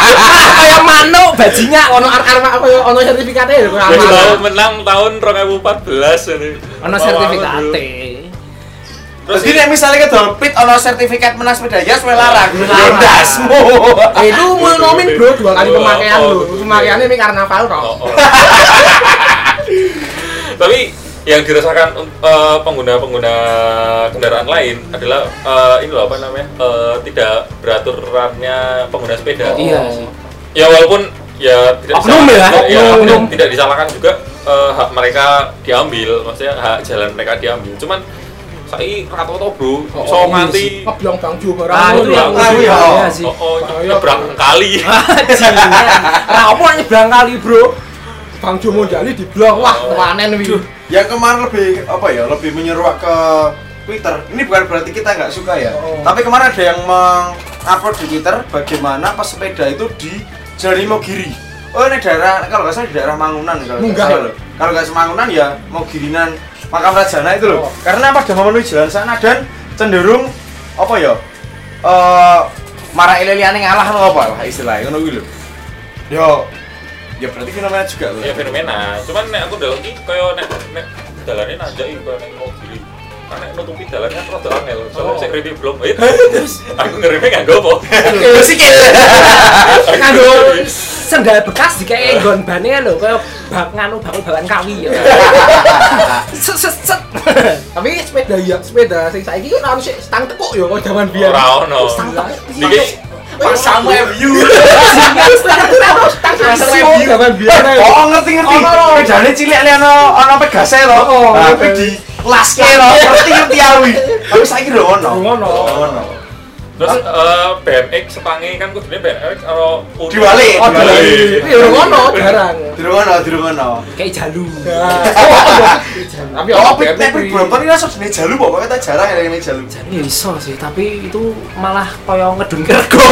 Kayak 0.64 0.82
manuk 0.88 1.36
bajingan. 1.36 1.86
Ono 1.92 2.08
ar-ar 2.08 2.56
koyo 2.56 2.80
ono 2.88 2.98
sertifikatnya 3.04 3.68
lho 3.68 3.76
kok 3.76 3.84
Wis 3.92 4.04
tau 4.08 4.34
menang 4.40 4.80
tahun 4.80 5.12
2014 5.20 6.40
ini. 6.40 6.50
Ono 6.88 6.96
Wah, 6.96 7.00
sertifikate. 7.04 8.09
Terus 9.30 9.54
nek 9.54 9.68
misalnya 9.68 9.98
ke 10.02 10.10
pit 10.36 10.52
ono 10.52 10.74
sertifikat 10.74 11.32
menang 11.34 11.54
sepeda 11.54 11.78
hias 11.78 12.00
kowe 12.00 12.10
larang. 12.10 12.50
Ya 12.50 12.86
ndasmu. 12.90 13.60
Eh, 14.16 14.26
itu 14.28 14.44
mau 14.56 14.74
nomin 14.76 15.06
bro 15.14 15.30
dua 15.34 15.52
kali 15.54 15.68
Oh, 15.68 15.74
pemakaian 15.78 16.18
oh, 16.18 16.26
lho. 16.26 16.40
gitu. 16.44 16.54
Pemakaiannya 16.60 17.06
ini 17.06 17.16
karnaval 17.16 17.62
kok. 17.64 17.78
Oh, 17.80 17.94
oh. 18.00 18.10
Tapi 20.60 20.78
yang 21.28 21.44
dirasakan 21.44 21.88
eh, 22.00 22.58
pengguna-pengguna 22.64 23.34
kendaraan 24.10 24.48
lain 24.48 24.76
adalah 24.90 25.28
eh, 25.28 25.76
ini 25.84 25.92
loh 25.92 26.08
apa 26.08 26.16
namanya 26.18 26.46
eh, 26.58 26.94
tidak 27.06 27.34
beraturannya 27.60 28.58
pengguna 28.88 29.14
sepeda. 29.14 29.54
Iya 29.54 29.80
sih. 29.90 30.06
Ya 30.52 30.66
walaupun 30.66 31.06
ya 31.38 31.72
tidak 31.80 32.02
Oknum 32.02 32.26
disalahkan- 32.26 32.66
ya, 32.68 32.80
oknum. 32.92 33.06
tidak, 33.24 33.30
tidak 33.30 33.48
disalahkan 33.48 33.88
juga 33.88 34.10
eh, 34.42 34.70
hak 34.74 34.90
mereka 34.90 35.26
diambil, 35.62 36.10
maksudnya 36.24 36.54
hak 36.56 36.78
jalan 36.82 37.08
mereka 37.14 37.32
diambil. 37.38 37.72
Cuman 37.78 38.00
Saiki 38.70 39.10
rata 39.10 39.34
to, 39.34 39.48
Bro. 39.58 39.82
Oh, 39.90 40.06
Iso 40.06 40.14
oh, 40.14 40.24
nganti 40.30 40.86
ngeblong 40.86 41.18
bangju 41.18 41.48
barang. 41.58 41.74
Nah, 41.74 41.90
itu 41.90 42.10
ngono. 42.14 42.38
yang 42.38 42.54
iya. 42.62 43.10
sih. 43.10 43.26
oh, 43.26 43.34
oh 43.34 43.54
Bahaya, 43.58 43.82
nyebrang 43.90 44.22
kali. 44.38 44.72
Apa 46.54 46.66
nyebrang 46.78 47.08
kali, 47.10 47.32
Bro? 47.42 47.74
Bangju 48.38 48.68
mondali 48.70 49.10
diblong. 49.18 49.58
Wah, 49.58 49.74
Oh. 49.90 49.98
panen 49.98 50.38
wi. 50.38 50.46
Aduh. 50.46 50.62
Yang 50.86 51.06
kemarin 51.10 51.38
lebih 51.50 51.68
apa 51.86 52.06
ya? 52.14 52.24
Lebih 52.30 52.50
menyeruak 52.54 53.02
ke 53.02 53.16
Twitter. 53.90 54.14
Ini 54.30 54.42
bukan 54.46 54.64
berarti 54.70 54.90
kita 54.94 55.18
nggak 55.18 55.30
suka 55.34 55.54
ya. 55.58 55.74
Oh. 55.74 56.02
Tapi 56.06 56.22
kemarin 56.22 56.54
ada 56.54 56.62
yang 56.62 56.78
mengupload 56.86 57.94
di 57.98 58.06
Twitter 58.06 58.34
bagaimana 58.54 59.18
pesepeda 59.18 59.66
itu 59.66 59.90
di 59.98 60.12
Jalan 60.58 60.86
Mogiri. 60.86 61.30
Oh 61.70 61.86
ini 61.86 62.02
daerah 62.02 62.46
kalau 62.50 62.66
nggak 62.66 62.74
salah 62.74 62.88
di 62.90 62.94
daerah 62.98 63.14
Mangunan 63.14 63.56
kalau 63.62 63.78
nggak 63.82 63.98
salah 63.98 64.30
ya? 64.30 64.32
Kalau 64.58 64.70
nggak 64.74 64.86
Semangunan 64.90 65.28
ya 65.30 65.46
Mogirinan 65.70 66.30
Makam 66.70 66.94
Rajana 66.94 67.30
itu 67.34 67.46
loh. 67.50 67.66
Oh. 67.66 67.72
Karena 67.82 68.14
pada 68.14 68.32
memenuhi 68.34 68.62
jalan 68.62 68.90
sana 68.90 69.18
dan 69.18 69.42
cenderung 69.74 70.30
apa 70.78 70.94
ya? 71.02 71.14
Eh 71.82 72.40
marah 72.94 73.18
ileliane 73.22 73.62
ngalah 73.62 73.86
atau 73.90 74.02
apa 74.14 74.22
lah 74.34 74.40
istilahnya 74.46 74.86
ngono 74.90 74.98
kuwi 75.02 75.12
lho. 75.18 75.24
Yo 76.10 76.46
ya 77.18 77.26
berarti 77.30 77.50
fenomena 77.50 77.84
juga 77.86 78.06
loh. 78.14 78.22
Ya 78.22 78.32
fenomena. 78.34 78.98
Cuman 79.02 79.24
nek 79.34 79.50
aku 79.50 79.54
ndelok 79.58 79.78
iki 79.82 79.98
kaya 80.06 80.26
nek 80.38 80.46
nek 80.70 80.86
dalane 81.26 81.54
nanjak 81.58 81.86
kaya 81.90 82.16
nek. 82.22 82.30
Karena 83.30 83.46
nutupi 83.54 83.86
dalan 83.86 84.10
kan 84.10 84.24
rada 84.26 84.50
angel. 84.58 84.78
Soale 84.90 85.06
Oh. 85.06 85.16
sik 85.16 85.30
kritik 85.30 85.54
belum. 85.56 85.78
Eh, 85.80 85.94
aku 86.74 86.94
ngerime 86.98 87.26
nganggo 87.30 87.54
apa? 87.62 87.72
Sikil. 88.42 88.74
Nganggo 90.00 90.30
sendal 91.10 91.38
bekas 91.42 91.78
dikae 91.78 92.18
nggon 92.18 92.42
bane 92.42 92.70
lho, 92.82 92.94
kaya 92.94 93.18
bak 93.50 93.74
nganu 93.74 93.98
bakul 93.98 94.22
bawan 94.22 94.46
kawi 94.46 94.86
ya. 94.86 94.90
Set 96.34 96.58
set 96.58 96.74
set. 96.82 97.00
Tapi 97.70 97.98
sepeda 98.02 98.34
ya, 98.38 98.58
sepeda 98.58 99.10
sing 99.10 99.22
saiki 99.22 99.50
kan 99.50 99.74
harus 99.74 99.90
stang 99.98 100.26
tekuk 100.26 100.50
ya 100.54 100.66
kok 100.66 100.80
zaman 100.82 101.06
biyen. 101.10 101.30
Ora 101.30 101.66
ono. 101.66 101.86
Stang 101.86 102.10
tekuk. 102.10 102.34
Niki 102.58 102.98
Pas 103.40 103.56
sama 103.56 103.90
MU. 104.10 104.30
Stang 105.38 106.34
tekuk 106.34 107.02
zaman 107.06 107.32
biyen. 107.38 107.62
ae. 107.62 107.78
Oh 107.78 108.04
ngerti 108.10 108.30
ngerti. 108.38 108.56
Bedane 109.02 109.30
cilik 109.34 109.60
li 109.62 109.70
ono 109.78 109.94
ono 110.14 110.34
pegase 110.38 110.78
to. 110.82 110.98
Oh, 111.00 111.34
Nah, 111.34 111.54
ngerti. 111.54 111.58
kuwi 111.58 111.70
di 111.74 111.88
laske 112.24 112.62
to. 112.62 112.86
Ngerti 112.86 113.30
ngerti 113.30 113.58
awi. 113.60 113.92
Tapi 114.30 114.44
saiki 114.46 114.70
lho 114.70 114.84
ono. 114.86 115.10
Ngono. 115.20 115.48
Ono. 115.88 116.02
Terus 116.80 116.96
eh, 117.04 117.50
BMX 117.60 118.04
sepange 118.16 118.56
kan 118.56 118.72
kudune 118.72 118.96
BMX 119.04 119.44
karo 119.44 119.84
Diwali. 120.08 120.56
Oh, 120.56 120.68
Diwali. 120.72 121.44
Iya, 121.44 121.68
ngono 121.68 122.00
jarang. 122.16 122.56
Dirung 122.72 122.96
ono, 122.96 123.14
dirung 123.20 123.44
ono. 123.52 123.70
Kayak 124.00 124.12
jalu. 124.16 124.48
Tapi 126.40 126.50
Oh, 126.56 126.72
BMX. 126.80 127.12
Brompton 127.28 127.60
iki 127.60 127.68
rasa 127.68 127.86
jenenge 127.92 128.12
jalu 128.16 128.32
pokoknya 128.40 128.66
tak 128.72 128.80
jarang 128.80 129.08
ya 129.12 129.20
ini 129.28 129.36
jalu. 129.36 129.62
Jadi 129.68 129.92
ya 129.92 130.02
iso 130.08 130.32
sih, 130.40 130.56
tapi 130.56 131.04
itu 131.04 131.36
malah 131.60 131.92
kaya 132.08 132.32
ngedun 132.32 132.64
kergo. 132.64 132.96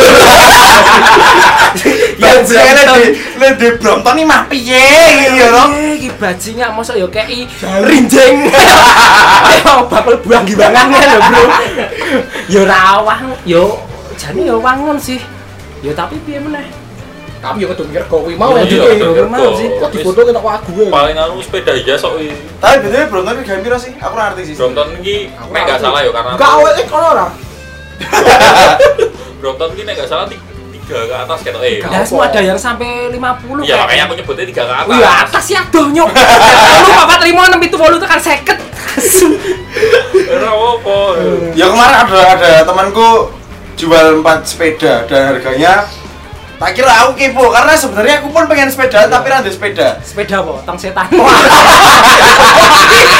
Ya 2.18 2.42
jane 2.42 2.82
di 2.82 3.04
le 3.38 3.48
di 3.54 3.68
Brompton 3.78 4.18
iki 4.18 4.26
mah 4.26 4.42
piye 4.50 4.80
iki 4.80 5.38
ya 5.38 5.46
to. 5.52 5.64
Iki 6.00 6.08
bajingan 6.18 6.70
mosok 6.74 6.96
ya 6.98 7.06
kei 7.12 7.46
rinjeng. 7.84 8.48
Ayo 9.48 9.86
bakul 9.86 10.16
buang 10.24 10.42
giwangan 10.48 10.90
lho, 10.90 11.18
Bro. 11.30 11.44
Ya 12.48 12.58
ora 12.64 12.78
awang, 12.98 13.22
yo 13.58 13.66
jane 14.14 14.40
ya 14.44 14.54
wangun 14.54 14.96
sih. 14.96 15.18
Ya 15.78 15.90
tapi 15.92 16.18
piye 16.22 16.38
meneh? 16.38 16.66
Tapi 17.38 17.62
yo 17.62 17.70
kedung 17.70 17.90
kok 17.90 18.06
kuwi 18.10 18.34
mau 18.34 18.50
Iya, 18.50 18.62
ya 18.62 18.66
iya, 18.66 18.94
juga. 18.98 19.10
iya. 19.14 19.24
Mau 19.26 19.50
sih. 19.54 19.68
Kok 19.72 19.90
difoto 19.90 20.20
ketok 20.22 20.42
aku 20.42 20.68
gue. 20.74 20.86
paling 20.88 21.14
anu 21.14 21.38
sepeda 21.38 21.70
iya 21.72 21.94
sok 21.94 22.18
iki. 22.18 22.34
Tapi 22.58 22.82
Brompton 23.06 23.34
iki 23.36 23.46
gawe 23.46 23.60
piro 23.62 23.78
sih? 23.78 23.92
Aku 23.94 24.14
ora 24.14 24.24
ngerti 24.30 24.42
sih. 24.44 24.54
Brompton 24.54 24.88
iki 24.98 25.16
nek 25.50 25.62
gak 25.64 25.78
salah 25.78 26.00
ya 26.02 26.10
karena 26.10 26.30
Enggak 26.34 26.50
awalnya 26.50 26.84
kono 26.86 27.06
ora. 27.12 27.26
Brompton 29.38 29.68
iki 29.74 29.82
nek 29.82 29.94
gak 29.96 30.10
salah 30.10 30.26
ti- 30.26 30.42
tiga 30.74 30.98
ke 31.04 31.14
atas 31.14 31.38
ketok 31.44 31.62
eh. 31.62 31.78
Semua 32.02 32.26
ada 32.26 32.40
yang 32.40 32.58
sampai 32.58 33.12
50 33.12 33.62
Iya 33.62 33.74
makanya 33.76 34.02
aku 34.08 34.14
nyebutnya 34.16 34.44
tiga 34.46 34.62
ke 34.64 34.74
atas. 34.74 34.90
Wih, 34.90 35.04
atas 35.04 35.44
ya 35.46 35.60
aduh 35.62 35.86
nyok. 35.92 36.08
Lu 36.10 36.90
papat 36.96 37.20
lima 37.22 37.42
enam 37.46 37.60
itu 37.60 37.76
bolu 37.76 37.96
tekan 37.98 38.18
seket. 38.18 38.58
Ora 40.34 40.50
apa. 40.50 40.96
Ya 41.54 41.66
kemarin 41.70 41.96
ada 42.02 42.18
ada 42.34 42.50
temanku 42.66 43.30
jual 43.78 44.20
4 44.20 44.42
sepeda 44.42 45.06
dan 45.06 45.32
harganya 45.32 45.86
tak 46.58 46.74
kira 46.74 46.90
aku 47.06 47.14
kepo 47.14 47.46
karena 47.48 47.70
sebenarnya 47.72 48.18
aku 48.18 48.28
pun 48.28 48.44
pengen 48.44 48.66
sepeda 48.66 49.06
tapi 49.06 49.30
rantai 49.30 49.54
sepeda. 49.54 49.94
Sepeda 50.02 50.42
apa? 50.42 50.58
Tong 50.66 50.74
setan. 50.74 51.06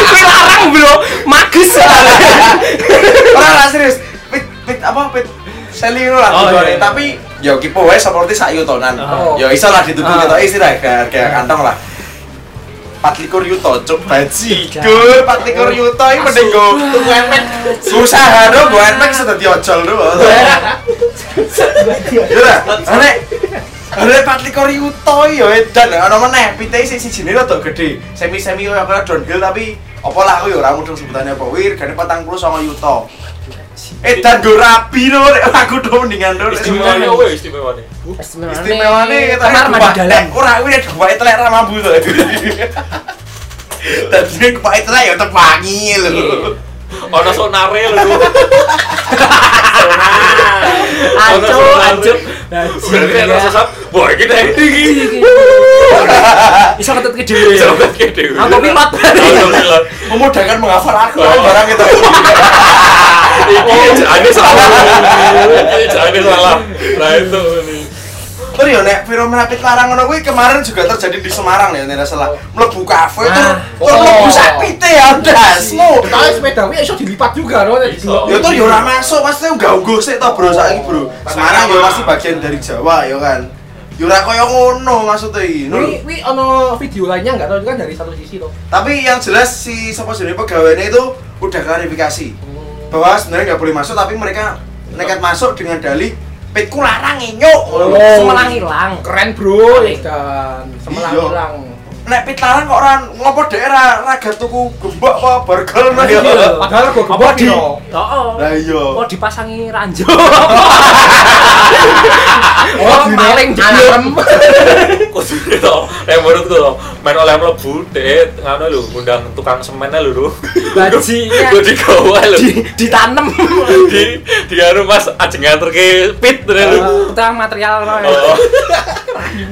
Kuwi 0.02 0.20
larang, 0.20 0.74
Bro. 0.74 0.92
Magus. 1.22 1.70
Orang 3.30 3.54
lah 3.54 3.68
serius. 3.70 4.02
Pit 4.26 4.42
pit 4.66 4.78
apa 4.82 5.14
pit 5.14 5.26
selling 5.70 6.10
lah 6.10 6.30
Oh, 6.34 6.50
iya, 6.50 6.74
iya. 6.74 6.78
tapi 6.82 7.14
ya 7.38 7.54
kepo 7.56 7.86
wae 7.86 7.94
seperti 7.94 8.34
sak 8.34 8.50
yutonan. 8.50 8.98
Oh. 8.98 9.38
Ya 9.38 9.54
iso 9.54 9.70
lah 9.70 9.86
ditutup 9.86 10.10
Oh. 10.10 10.18
gitu 10.18 10.34
isi 10.42 10.58
lah 10.58 10.74
kayak 10.74 11.06
kayak 11.08 11.30
kantong 11.32 11.62
lah. 11.62 11.78
24 13.02 13.50
yuto 13.50 13.70
cuk 13.86 14.00
baji. 14.04 14.68
Iya. 14.68 14.82
Dul 14.82 15.22
24 15.22 15.78
yuto 15.78 16.04
iki 16.10 16.20
mending 16.22 16.48
go 16.50 16.64
tuku 16.74 17.10
enpek. 17.10 17.42
Susah 17.82 18.50
do 18.50 18.60
go 18.70 18.78
enpek 18.82 19.10
sudah 19.14 19.36
diojol 19.38 19.80
do. 19.86 19.96
Ya 22.08 22.40
lah. 22.42 22.58
Ane 22.82 23.10
Ada 23.88 24.20
empat 24.20 24.44
likur 24.44 24.68
yuto 24.68 25.18
ya 25.32 25.48
edan 25.58 25.96
ana 25.96 26.20
meneh 26.20 26.54
pite 26.60 26.84
sing 26.84 27.00
sijine 27.00 27.32
rada 27.32 27.56
gede. 27.62 27.98
Semi-semi 28.12 28.68
koyo 28.68 28.84
downhill 28.84 29.40
tapi 29.40 29.74
apa 29.98 30.20
lah 30.22 30.34
aku 30.44 30.52
ya 30.52 30.56
ora 30.60 30.76
mudeng 30.76 30.94
sebutannya 30.94 31.34
apa. 31.34 31.44
Wir 31.50 31.72
gane 31.74 31.96
49 31.96 32.68
yuto. 32.68 33.08
Edan 33.98 34.38
go 34.42 34.54
rabi 34.54 35.10
lho 35.10 35.18
nek 35.26 35.50
aku 35.50 35.82
do 35.82 35.90
mendingan 36.06 36.38
do. 36.38 36.46
nek 36.46 36.62
Istimewanya 36.62 37.10
semuanya. 37.10 37.18
apa 37.18 37.24
istimewanya? 37.34 37.82
Istimewane 38.54 39.16
kamar 39.42 39.66
mandi 39.74 39.90
dalam. 39.98 40.24
Ora 40.38 40.62
kuwi 40.62 40.70
nek 40.70 40.82
kepake 40.86 41.14
telek 41.18 41.34
ra 41.34 41.50
mambu 41.50 41.82
to. 41.82 41.90
Dadi 44.10 44.34
nek 44.38 44.50
kepake 44.62 44.80
telek 44.86 45.02
ya 45.02 45.12
tetep 45.18 45.34
wangi 45.34 45.98
lho. 45.98 46.54
Ono 47.10 47.30
sonare 47.34 47.82
lho. 47.90 48.06
Anco, 51.18 51.58
anco. 51.82 52.12
Berarti 52.48 53.16
ada 53.20 53.36
sesat. 53.44 53.66
Wah, 53.92 54.08
iki 54.12 54.24
nek 54.24 54.56
iki. 54.56 54.84
Iso 56.80 56.90
ketut 56.96 57.12
ke 57.12 57.24
dhewe. 57.28 57.52
Coba 57.60 57.86
ke 57.92 58.08
dewe. 58.08 58.36
Autopilot. 58.40 58.88
Autopilot. 58.96 59.84
Memudahkan 60.08 60.56
menghafal 60.56 60.96
aku 60.96 61.20
barang 61.20 61.66
itu. 61.68 61.86
Iki 63.48 64.04
jane 64.04 64.30
salah. 64.32 64.68
Iki 65.72 65.86
jane 65.88 66.20
salah. 66.20 66.56
Nah 67.00 67.10
itu 67.16 67.42
ini. 68.58 68.74
Terus 68.74 68.74
ya 68.74 68.80
nek 68.82 68.98
fenomena 69.06 69.46
pit 69.46 69.62
larang 69.62 69.86
ngono 69.88 70.02
kuwi 70.04 70.18
kemarin 70.18 70.58
juga 70.60 70.82
terjadi 70.90 71.22
di 71.22 71.30
Semarang 71.30 71.70
ya 71.70 71.86
nek 71.86 72.02
salah. 72.02 72.34
Mlebu 72.50 72.82
kafe 72.82 73.22
tur 73.22 73.46
Ah. 73.46 73.62
tur 73.78 73.94
mlebu 73.94 74.26
Oh. 74.26 74.30
sak 74.30 74.58
pite 74.58 74.90
ya 74.90 75.14
dasmu. 75.22 76.02
Tapi 76.02 76.28
sepeda 76.34 76.62
kuwi 76.66 76.76
iso 76.82 76.94
dilipat 76.94 77.30
juga 77.32 77.62
no. 77.62 77.78
Iso. 77.80 78.26
Ya 78.26 78.42
tur 78.42 78.50
ya 78.50 78.66
ora 78.66 78.82
masuk, 78.82 79.22
pasti 79.22 79.46
unggah-ungguh 79.46 79.98
sik 80.02 80.18
to, 80.18 80.28
Bro, 80.34 80.50
saiki, 80.50 80.82
Bro. 80.82 81.06
Semarang 81.24 81.70
ya 81.70 81.78
pasti 81.80 82.02
bagian 82.02 82.42
dari 82.42 82.58
Jawa 82.58 83.06
ya 83.06 83.16
kan. 83.16 83.40
Ya 83.94 84.06
ora 84.06 84.18
kaya 84.22 84.42
ngono 84.42 85.06
maksudnya 85.06 85.42
iki. 85.42 85.70
Wi 85.70 86.02
wi 86.02 86.16
ono 86.22 86.74
video 86.74 87.06
lainnya 87.06 87.38
enggak 87.38 87.48
tahu 87.50 87.58
itu 87.62 87.66
kan 87.66 87.76
dari 87.78 87.94
satu 87.94 88.10
sisi 88.14 88.38
tuh. 88.38 88.50
Tapi 88.66 89.06
yang 89.06 89.18
jelas 89.18 89.50
si 89.54 89.90
sapa 89.90 90.10
jenenge 90.10 90.34
pegawainya 90.34 90.90
itu 90.90 91.02
udah 91.38 91.60
klarifikasi 91.62 92.26
bahwa 92.90 93.14
sebenarnya 93.14 93.54
nggak 93.54 93.60
boleh 93.60 93.74
masuk 93.74 93.94
tapi 93.94 94.14
mereka 94.14 94.58
nekat 94.94 95.18
masuk 95.18 95.54
dengan 95.54 95.78
dalih 95.78 96.14
pitku 96.54 96.78
larang 96.80 97.18
nyok. 97.20 97.62
Oh. 97.70 97.92
Semelang 97.94 98.50
hilang. 98.52 98.92
Keren 99.04 99.28
bro, 99.36 99.84
kan. 100.00 100.64
Semelang 100.82 101.12
Iya. 101.14 101.22
hilang. 101.28 101.54
Nek 102.08 102.24
pit 102.24 102.40
larang 102.40 102.64
kok 102.64 102.78
ora 102.80 102.92
ngopo 103.20 103.40
daerah 103.52 104.00
raga 104.00 104.32
tuku 104.32 104.72
gembok 104.80 105.12
apa 105.20 105.44
burger 105.44 105.92
nah 105.92 106.08
ya. 106.08 106.24
Iya. 106.24 106.56
Padahal 106.56 106.84
Apa 106.88 107.00
gebok 107.04 107.32
di? 107.36 107.44
di. 107.44 107.48
Heeh. 107.52 108.28
Lah 108.40 108.52
iya. 108.56 108.82
Kok 108.96 109.06
dipasangi 109.12 109.68
ranjau? 109.68 110.08
Oh, 112.78 113.04
paling 113.12 113.50
alarm. 113.52 114.04
Kudu 115.12 115.56
to. 115.60 115.76
Nek 116.08 116.16
menurutku 116.24 116.56
to, 116.56 116.72
main 117.04 117.16
oleh 117.20 117.34
mlebu 117.36 117.84
dek 117.92 118.40
ngono 118.40 118.64
lho, 118.72 118.80
ngundang 118.88 119.22
tukang 119.36 119.60
semen 119.60 119.92
lho 119.92 120.10
lho. 120.16 120.26
Bajingan. 120.72 121.48
Gue 121.52 121.60
digawa 121.60 122.24
lho. 122.24 122.38
Di 122.40 122.52
ditanem. 122.72 123.28
Di 123.92 124.24
di 124.48 124.56
anu 124.64 124.88
Mas 124.88 125.12
ajeng 125.20 125.44
ngaturke 125.44 126.16
pit 126.16 126.48
lho. 126.48 127.12
Utang 127.12 127.36
material 127.36 127.84
no. 127.84 128.00
Oh, 128.00 128.36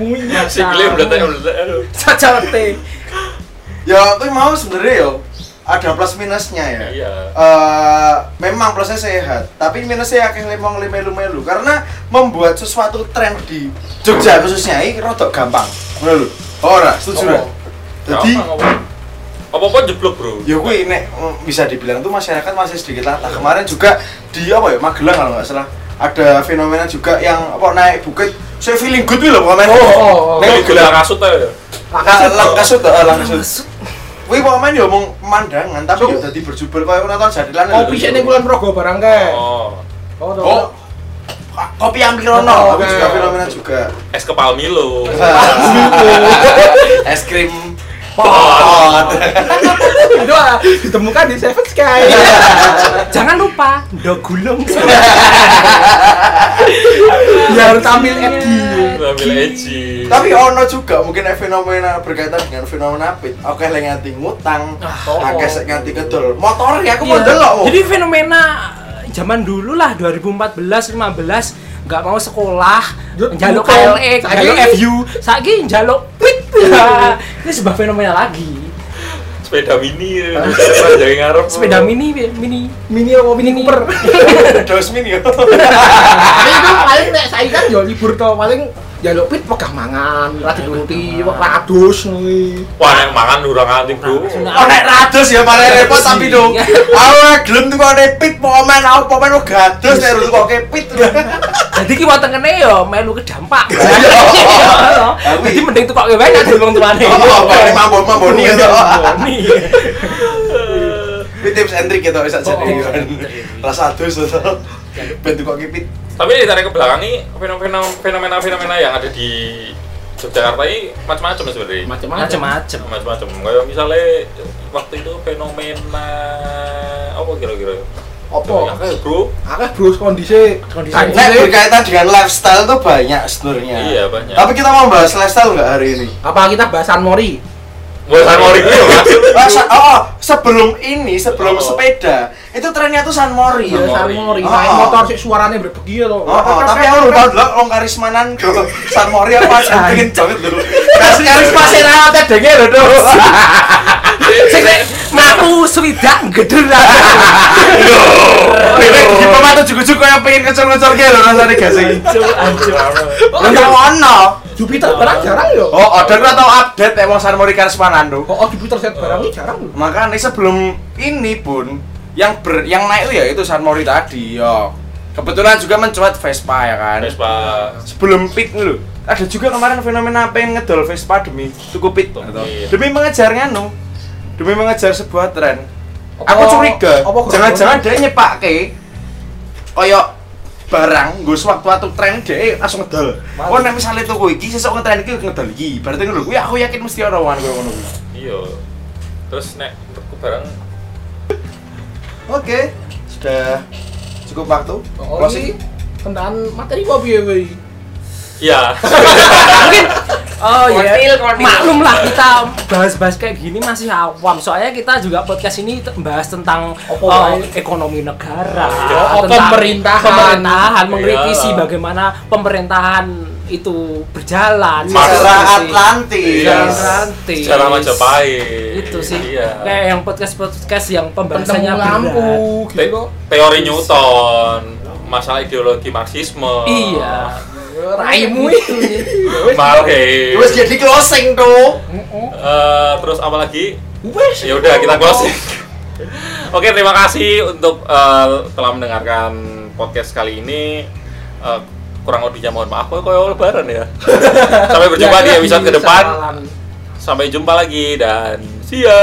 Mui. 0.01 0.25
sikile 0.49 0.97
meletek 0.97 1.21
meletek. 1.21 1.85
Sajote. 2.47 2.67
Ya 3.87 4.19
kuwi 4.19 4.31
mau 4.35 4.55
sebenarnya 4.55 4.95
yo 5.03 5.13
ada 5.67 5.99
plus 5.99 6.15
minusnya 6.15 6.63
ya. 6.63 6.87
Iya. 6.95 7.13
Eh, 7.35 8.15
memang 8.39 8.75
plusnya 8.75 8.99
sehat, 8.99 9.51
tapi 9.59 9.83
minusnya 9.83 10.31
akeh 10.31 10.47
lemong 10.47 10.79
melu-melu 10.79 11.43
karena 11.43 11.83
membuat 12.11 12.55
sesuatu 12.55 13.03
tren 13.11 13.35
di 13.51 13.71
Jogja 14.07 14.39
khususnya 14.43 14.83
ini 14.83 15.03
rodok 15.03 15.35
gampang. 15.35 15.67
Ngono 16.03 16.13
lho. 16.23 16.29
Ora, 16.63 16.95
setuju 16.99 17.31
ora? 17.31 17.43
Oh. 17.43 17.51
Jadi? 18.07 18.33
Apa-apa 19.51 19.87
jeblok, 19.87 20.15
Bro. 20.19 20.33
Ya 20.47 20.59
kuwi 20.59 20.87
nek 20.87 21.11
mm, 21.11 21.47
bisa 21.47 21.67
dibilang 21.67 22.03
tuh 22.03 22.11
masyarakat 22.11 22.53
masih 22.55 22.79
sedikit 22.79 23.07
latah. 23.07 23.31
Kemarin 23.31 23.67
juga 23.67 23.99
di 24.31 24.51
apa 24.51 24.75
ya 24.75 24.79
Magelang 24.79 25.17
kalau 25.19 25.31
nggak 25.35 25.47
salah 25.47 25.67
ada 25.97 26.45
fenomena 26.45 26.85
juga 26.85 27.17
yang 27.17 27.57
apa 27.57 27.73
naik 27.73 28.05
bukit 28.05 28.29
saya 28.61 28.77
feeling 28.77 29.09
good 29.09 29.21
loh 29.25 29.49
pokoknya. 29.49 29.65
Oh, 29.73 29.81
oh, 29.81 30.21
oh. 30.37 30.45
Nek 30.45 30.69
kasut 30.69 31.21
aja. 31.21 31.49
Lang- 31.87 32.35
lang 32.35 32.51
kasut, 32.55 32.83
eh, 32.83 33.03
lang 33.03 33.19
kasut. 33.21 33.67
Wih 34.27 34.43
pokoknya 34.43 34.75
ya 34.75 34.85
omong 34.85 35.15
pemandangan 35.17 35.83
tapi 35.87 36.03
So- 36.03 36.11
ya 36.11 36.19
dadi 36.27 36.41
berjubel 36.43 36.83
koyo 36.83 37.07
nonton 37.07 37.31
jadilan. 37.31 37.67
Kopi 37.71 37.95
sih 37.95 38.11
ning 38.11 38.27
Kulon 38.27 38.43
Progo 38.43 38.75
barang 38.75 38.99
kae. 38.99 39.31
Oh. 39.33 39.71
Oh. 40.19 40.35
Oh. 40.35 40.63
Kopi 41.79 42.05
Ampirono, 42.05 42.45
Oh, 42.45 42.77
tapi 42.77 42.85
oke. 42.85 42.91
juga 42.91 43.07
fenomena 43.09 43.47
juga. 43.49 43.81
Es 44.11 44.27
kepal 44.27 44.59
Milo. 44.59 45.09
Es 47.07 47.23
krim 47.23 47.49
Pot. 48.13 49.09
Itu 50.17 50.33
ah, 50.33 50.57
ditemukan 50.59 51.25
di 51.29 51.37
Seven 51.39 51.65
Sky. 51.65 52.09
Jangan 53.09 53.37
lupa 53.39 53.85
do 53.95 54.21
gulung. 54.21 54.65
Biar 57.53 57.77
tampil 57.79 58.17
edgy. 58.17 58.57
Eji. 58.99 60.07
Tapi 60.07 60.29
ono 60.31 60.63
juga 60.65 61.01
mungkin 61.01 61.25
fenomena 61.33 62.01
berkaitan 62.01 62.41
dengan 62.43 62.65
fenomena 62.65 63.15
pit. 63.17 63.37
Oke, 63.43 63.67
lek 63.67 63.83
nganti 63.83 64.11
ngutang, 64.13 64.77
oh. 65.07 65.21
akeh 65.21 65.47
sek 65.47 65.65
nganti 65.65 65.91
kedol. 65.93 66.35
Motor 66.35 66.81
ya 66.81 66.97
aku 66.97 67.05
Iya. 67.05 67.13
mau 67.13 67.21
delok. 67.21 67.53
Mo. 67.53 67.63
Jadi 67.65 67.81
fenomena 67.83 68.43
eh, 69.03 69.11
zaman 69.11 69.41
dulu 69.43 69.73
lah 69.73 69.95
2014 69.95 70.57
15 70.93 71.87
nggak 71.87 72.03
mau 72.03 72.19
sekolah 72.19 72.83
jaluk. 73.37 73.63
KLE, 73.63 74.13
Saiki- 74.19 74.35
jaluk 74.43 74.57
FU, 74.71 74.93
saiki 75.21 75.55
jaluk 75.67 76.01
pit. 76.17 76.39
Ini 77.45 77.53
sebuah 77.53 77.75
fenomena 77.75 78.13
lagi. 78.13 78.67
Sepeda 79.41 79.79
mini. 79.79 80.19
Jadi 81.01 81.15
ngarep. 81.17 81.47
Sepeda 81.47 81.79
mini 81.79 82.11
mini 82.35 82.67
Mini 82.87 83.15
apa 83.15 83.31
Mini 83.33 83.51
Cooper? 83.55 83.79
Dos 84.65 84.91
mini 84.91 85.15
yo. 85.15 85.23
Tapi 85.23 85.55
itu 86.51 86.71
paling 86.83 87.09
nek 87.11 87.27
saiki 87.31 87.51
kan 87.51 87.65
yo 87.71 87.87
libur 87.87 88.15
to 88.15 88.27
paling 88.35 88.67
jaluk 89.07 89.31
pit 89.31 89.43
pegah 89.47 89.71
mangan, 89.71 90.35
ra 90.43 90.51
dituruti, 90.51 91.23
radus 91.23 92.11
kuwi. 92.11 92.67
Wah, 92.75 92.91
nek 92.91 93.15
mangan 93.15 93.47
urang 93.47 93.69
nganti, 93.71 93.95
Bro. 94.03 94.27
Oh 94.27 94.65
nek 94.67 94.83
rados 94.83 95.31
ya 95.31 95.47
malah 95.47 95.71
repot 95.71 96.03
tapi 96.03 96.27
dong. 96.27 96.59
Aku 96.59 97.19
gelem 97.47 97.71
tuh 97.71 97.79
kok 97.79 97.95
pit 98.19 98.35
pomen 98.43 98.83
aku 98.83 99.07
pomen 99.07 99.31
kok 99.39 99.47
gados 99.47 99.97
nek 100.03 100.11
tuh 100.19 100.27
kok 100.27 100.47
pit. 100.75 100.87
Jadi 101.77 101.93
ki 101.95 102.03
wetengene 102.03 102.51
yo 102.59 102.83
melu 102.83 103.15
kedampak. 103.15 103.71
Aku- 103.77 105.45
Jadi 105.47 105.61
mending 105.63 105.87
tukok 105.87 106.11
wae 106.11 106.27
nek 106.27 106.43
dulung 106.51 106.75
tuane. 106.75 107.07
Oh, 107.07 107.47
paling 107.47 107.75
mambon-mamboni 107.79 108.43
ya. 108.51 108.55
Ini 111.47 111.51
tips 111.55 111.73
and 111.79 111.87
trick 111.87 112.03
gitu 112.03 112.19
bisa 112.19 112.43
jadi 112.43 112.59
Oh. 112.59 113.71
Rasa 113.71 113.95
adus 113.95 114.19
to. 114.19 114.27
Ben 115.23 115.39
kok 115.39 115.55
pit. 115.71 115.87
Tapi 116.17 116.33
ditarik 116.33 116.65
ke 116.65 116.73
belakang 116.73 117.01
nih 117.05 117.29
fenomena 117.37 117.81
fenomena 118.01 118.37
fenomena 118.41 118.75
yang 118.81 118.97
ada 118.97 119.09
di 119.13 119.29
Yogyakarta 120.17 120.65
ini 120.65 120.97
macam-macam 121.05 121.45
sebenarnya. 121.53 121.85
Macam-macam. 121.85 122.39
Macam-macam. 122.89 123.29
Kayak 123.45 123.65
misalnya 123.69 124.05
waktu 124.73 124.95
itu 125.05 125.13
fenomena 125.21 126.09
apa 127.13 127.31
kira-kira? 127.37 127.77
Apa? 128.27 128.57
Ya, 128.81 128.97
bro. 129.05 129.31
Akeh 129.47 129.69
bro 129.77 129.89
kondisi 129.95 130.59
Kondisi. 130.67 130.97
Sih, 130.97 131.39
berkaitan 131.47 131.83
dengan 131.87 132.07
lifestyle 132.11 132.65
tuh 132.67 132.79
banyak 132.83 133.23
sebenarnya. 133.29 133.77
Iya, 133.87 134.05
banyak. 134.11 134.35
Tapi 134.35 134.53
kita 134.57 134.69
mau 134.73 134.89
bahas 134.91 135.13
lifestyle 135.15 135.53
nggak 135.55 135.69
hari 135.69 135.89
ini? 136.01 136.09
apa 136.25 136.49
kita 136.51 136.65
bahasan 136.73 137.05
Mori? 137.07 137.39
Buat 138.07 138.23
San 138.23 138.39
Mori 138.39 138.61
itu 138.63 138.71
ya, 138.71 138.85
Mas. 138.87 139.07
Ah, 139.37 139.49
sa- 139.51 139.69
oh, 139.69 139.99
sebelum 140.17 140.79
ini, 140.79 141.19
sebelum 141.19 141.55
Oh. 141.55 141.61
sepeda, 141.61 142.31
itu 142.51 142.65
trennya 142.71 143.03
tuh 143.03 143.11
San 143.11 143.31
Mori. 143.31 143.69
Iya, 143.69 143.83
San 143.85 144.07
San 144.07 144.17
Mori. 144.17 144.41
Oh. 144.41 144.49
Naik 144.49 144.73
motor 144.79 145.03
sih 145.05 145.19
suaranya 145.19 145.59
berbegi 145.59 146.01
loh. 146.01 146.23
Oh, 146.23 146.33
oh, 146.33 146.63
tapi 146.63 146.83
aku 146.83 147.11
udah 147.11 147.27
tau 147.29 147.59
long 147.59 147.69
karismanan 147.69 148.33
ke 148.33 148.47
San 148.89 149.11
Mori 149.11 149.35
apa 149.35 149.59
pengen 149.61 150.09
banget 150.09 150.39
dulu. 150.41 150.57
Kasih 150.97 151.25
karisma 151.27 151.63
sih 151.67 151.81
nanti 151.83 152.21
denge 152.27 152.53
lho 152.55 152.67
tuh. 152.71 152.87
Sing 154.53 154.63
mlaku 155.13 155.67
swidak 155.67 156.31
gedhe 156.33 156.61
lah. 156.67 156.83
Di 159.17 159.27
pematu 159.27 159.63
juga-juga 159.65 160.05
yang 160.07 160.23
pengen 160.23 160.43
kecil-kecil 160.47 160.91
gitu 160.95 161.11
loh 161.11 161.23
rasanya 161.25 161.55
gak 161.55 161.73
sih? 161.75 161.87
Enggak 163.35 163.69
ono. 163.69 164.46
Jupiter 164.57 164.91
barang 164.97 165.21
jarang 165.21 165.49
yo. 165.53 165.69
Oh, 165.69 166.01
order 166.01 166.19
atau 166.25 166.49
update 166.65 166.97
emang 166.97 167.21
San 167.21 167.37
Mori 167.37 167.53
karismanan 167.53 168.09
tuh. 168.09 168.25
Oh, 168.25 168.45
oh, 168.45 168.49
Jupiter 168.49 168.81
set 168.81 168.97
barang 168.97 169.21
ini 169.21 169.31
jarang 169.31 169.61
loh. 169.61 169.73
Makanya 169.77 170.17
sebelum 170.17 170.73
ini 170.97 171.39
pun 171.39 171.77
yang 172.17 172.41
ber, 172.41 172.65
yang 172.65 172.89
naik 172.89 173.07
itu 173.07 173.13
ya 173.21 173.25
itu 173.29 173.43
San 173.45 173.61
Mori 173.61 173.85
tadi 173.85 174.41
ya. 174.41 174.73
Kebetulan 175.13 175.61
juga 175.61 175.77
mencuat 175.77 176.17
Vespa 176.17 176.59
ya 176.65 176.77
kan. 176.77 177.01
Vespa. 177.05 177.33
Sebelum 177.85 178.33
pit 178.33 178.53
lu. 178.57 178.81
Ada 179.07 179.29
juga 179.29 179.53
kemarin 179.53 179.85
fenomena 179.85 180.33
pengen 180.33 180.57
ngedol 180.57 180.89
Vespa 180.89 181.21
demi 181.21 181.53
tuku 181.71 181.89
pit 181.93 182.17
tuh. 182.17 182.25
Iya. 182.25 182.73
Demi 182.73 182.89
mengejar 182.89 183.33
nganu. 183.33 183.69
Demi 184.41 184.53
mengejar 184.53 184.93
sebuah 184.93 185.37
tren. 185.37 185.65
Apa- 186.17 186.33
Aku 186.33 186.43
curiga, 186.49 187.05
apa 187.05 187.19
jangan-jangan 187.29 187.77
dia 187.85 188.09
nyepake 188.09 188.73
koyo 189.77 190.16
barang 190.67 191.23
gue 191.23 191.37
sewaktu-waktu 191.39 191.89
tren 191.95 192.15
dia 192.27 192.59
langsung 192.59 192.83
ngedol. 192.83 193.23
Malu. 193.39 193.51
Oh, 193.55 193.59
nek 193.63 193.79
misalnya 193.79 194.03
tuku 194.03 194.35
iki 194.35 194.51
sesuk 194.51 194.75
ngetren 194.75 195.07
iki 195.07 195.15
ngedol 195.23 195.49
iki. 195.55 195.79
Berarti 195.79 196.03
ngono 196.03 196.27
kuwi 196.27 196.35
aku 196.35 196.59
yakin 196.59 196.83
mesti 196.83 197.07
ana 197.07 197.23
wan 197.23 197.39
koyo 197.39 197.55
ngono. 197.55 197.73
Iya. 198.11 198.41
Terus 199.31 199.55
nek 199.59 199.73
tuku 199.95 200.15
barang 200.19 200.45
Oke, 202.27 202.75
sudah 203.07 203.63
cukup 204.27 204.51
waktu. 204.51 204.83
Oh, 204.99 205.23
Closing. 205.23 205.55
tentang 206.03 206.35
materi 206.59 206.83
apa 206.83 206.99
piye 206.99 207.19
kuwi? 207.23 207.43
Iya. 208.43 208.75
Mungkin 209.63 209.87
oh 210.39 210.67
iya. 210.69 211.17
Maklum 211.19 211.79
lah 211.81 211.97
kita 212.03 212.29
bahas-bahas 212.71 213.17
kayak 213.17 213.37
gini 213.37 213.59
masih 213.59 213.89
awam. 213.89 214.37
Soalnya 214.37 214.71
kita 214.71 214.99
juga 214.99 215.23
podcast 215.23 215.59
ini 215.59 215.79
bahas 215.99 216.27
tentang 216.27 216.75
oh, 216.89 216.99
wae? 217.03 217.41
ekonomi 217.55 218.01
negara, 218.01 218.69
Oh, 219.15 219.25
tentang 219.25 219.53
pemerintahan. 219.53 220.03
pemerintahan, 220.03 220.85
mengkritisi 220.87 221.49
Iyalah. 221.51 221.61
bagaimana 221.63 222.05
pemerintahan 222.27 223.07
itu 223.47 224.03
berjalan. 224.11 224.91
Masa 224.91 225.15
Secara 225.15 225.39
sih. 225.39 225.55
Atlantis. 225.63 226.43
Iya. 226.43 226.59
Atlantis. 226.67 227.43
Secara 227.47 227.65
Majapahit. 227.71 228.73
Itu 228.83 228.99
sih. 229.01 229.21
Iya. 229.33 229.49
Kayak 229.63 229.85
yang 229.87 230.01
podcast-podcast 230.03 230.87
yang 230.91 231.07
pembahasannya 231.15 231.73
lampu. 231.73 232.67
Te- 232.75 232.91
gitu 232.91 233.03
teori 233.27 233.61
Newton, 233.63 234.61
masalah 235.07 235.41
ideologi 235.41 235.89
Marxisme. 235.89 236.67
Iya. 236.67 237.39
Raimu 237.95 238.51
itu. 238.51 238.75
Malhe. 239.55 240.35
Wes 240.35 240.51
jadi 240.57 240.75
closing 240.75 241.39
tuh. 241.39 241.79
Eh, 242.35 242.93
terus 242.99 243.19
apa 243.23 243.37
lagi? 243.47 243.79
Wes. 244.03 244.43
Ya 244.43 244.59
udah 244.59 244.81
kita 244.83 244.99
closing. 244.99 245.37
Oke, 246.57 246.73
terima 246.75 246.93
kasih 246.93 247.55
untuk 247.55 247.87
eh, 247.87 248.29
telah 248.53 248.71
mendengarkan 248.75 249.33
podcast 249.79 250.11
kali 250.11 250.43
ini. 250.43 250.83
Eh, 251.45 251.61
kurang 252.07 252.23
lebihnya 252.23 252.55
mohon 252.55 252.71
maaf, 252.71 252.87
kok 252.87 253.03
kayak 253.03 253.35
lebaran 253.35 253.67
ya. 253.67 253.85
Sampai 254.73 254.89
berjumpa 254.95 255.19
di 255.27 255.31
episode 255.43 255.65
ke 255.67 255.73
depan. 255.75 256.05
Sampai 257.03 257.31
jumpa 257.31 257.53
lagi 257.55 257.99
dan 257.99 258.43
see 258.63 258.87
ya. 258.87 258.99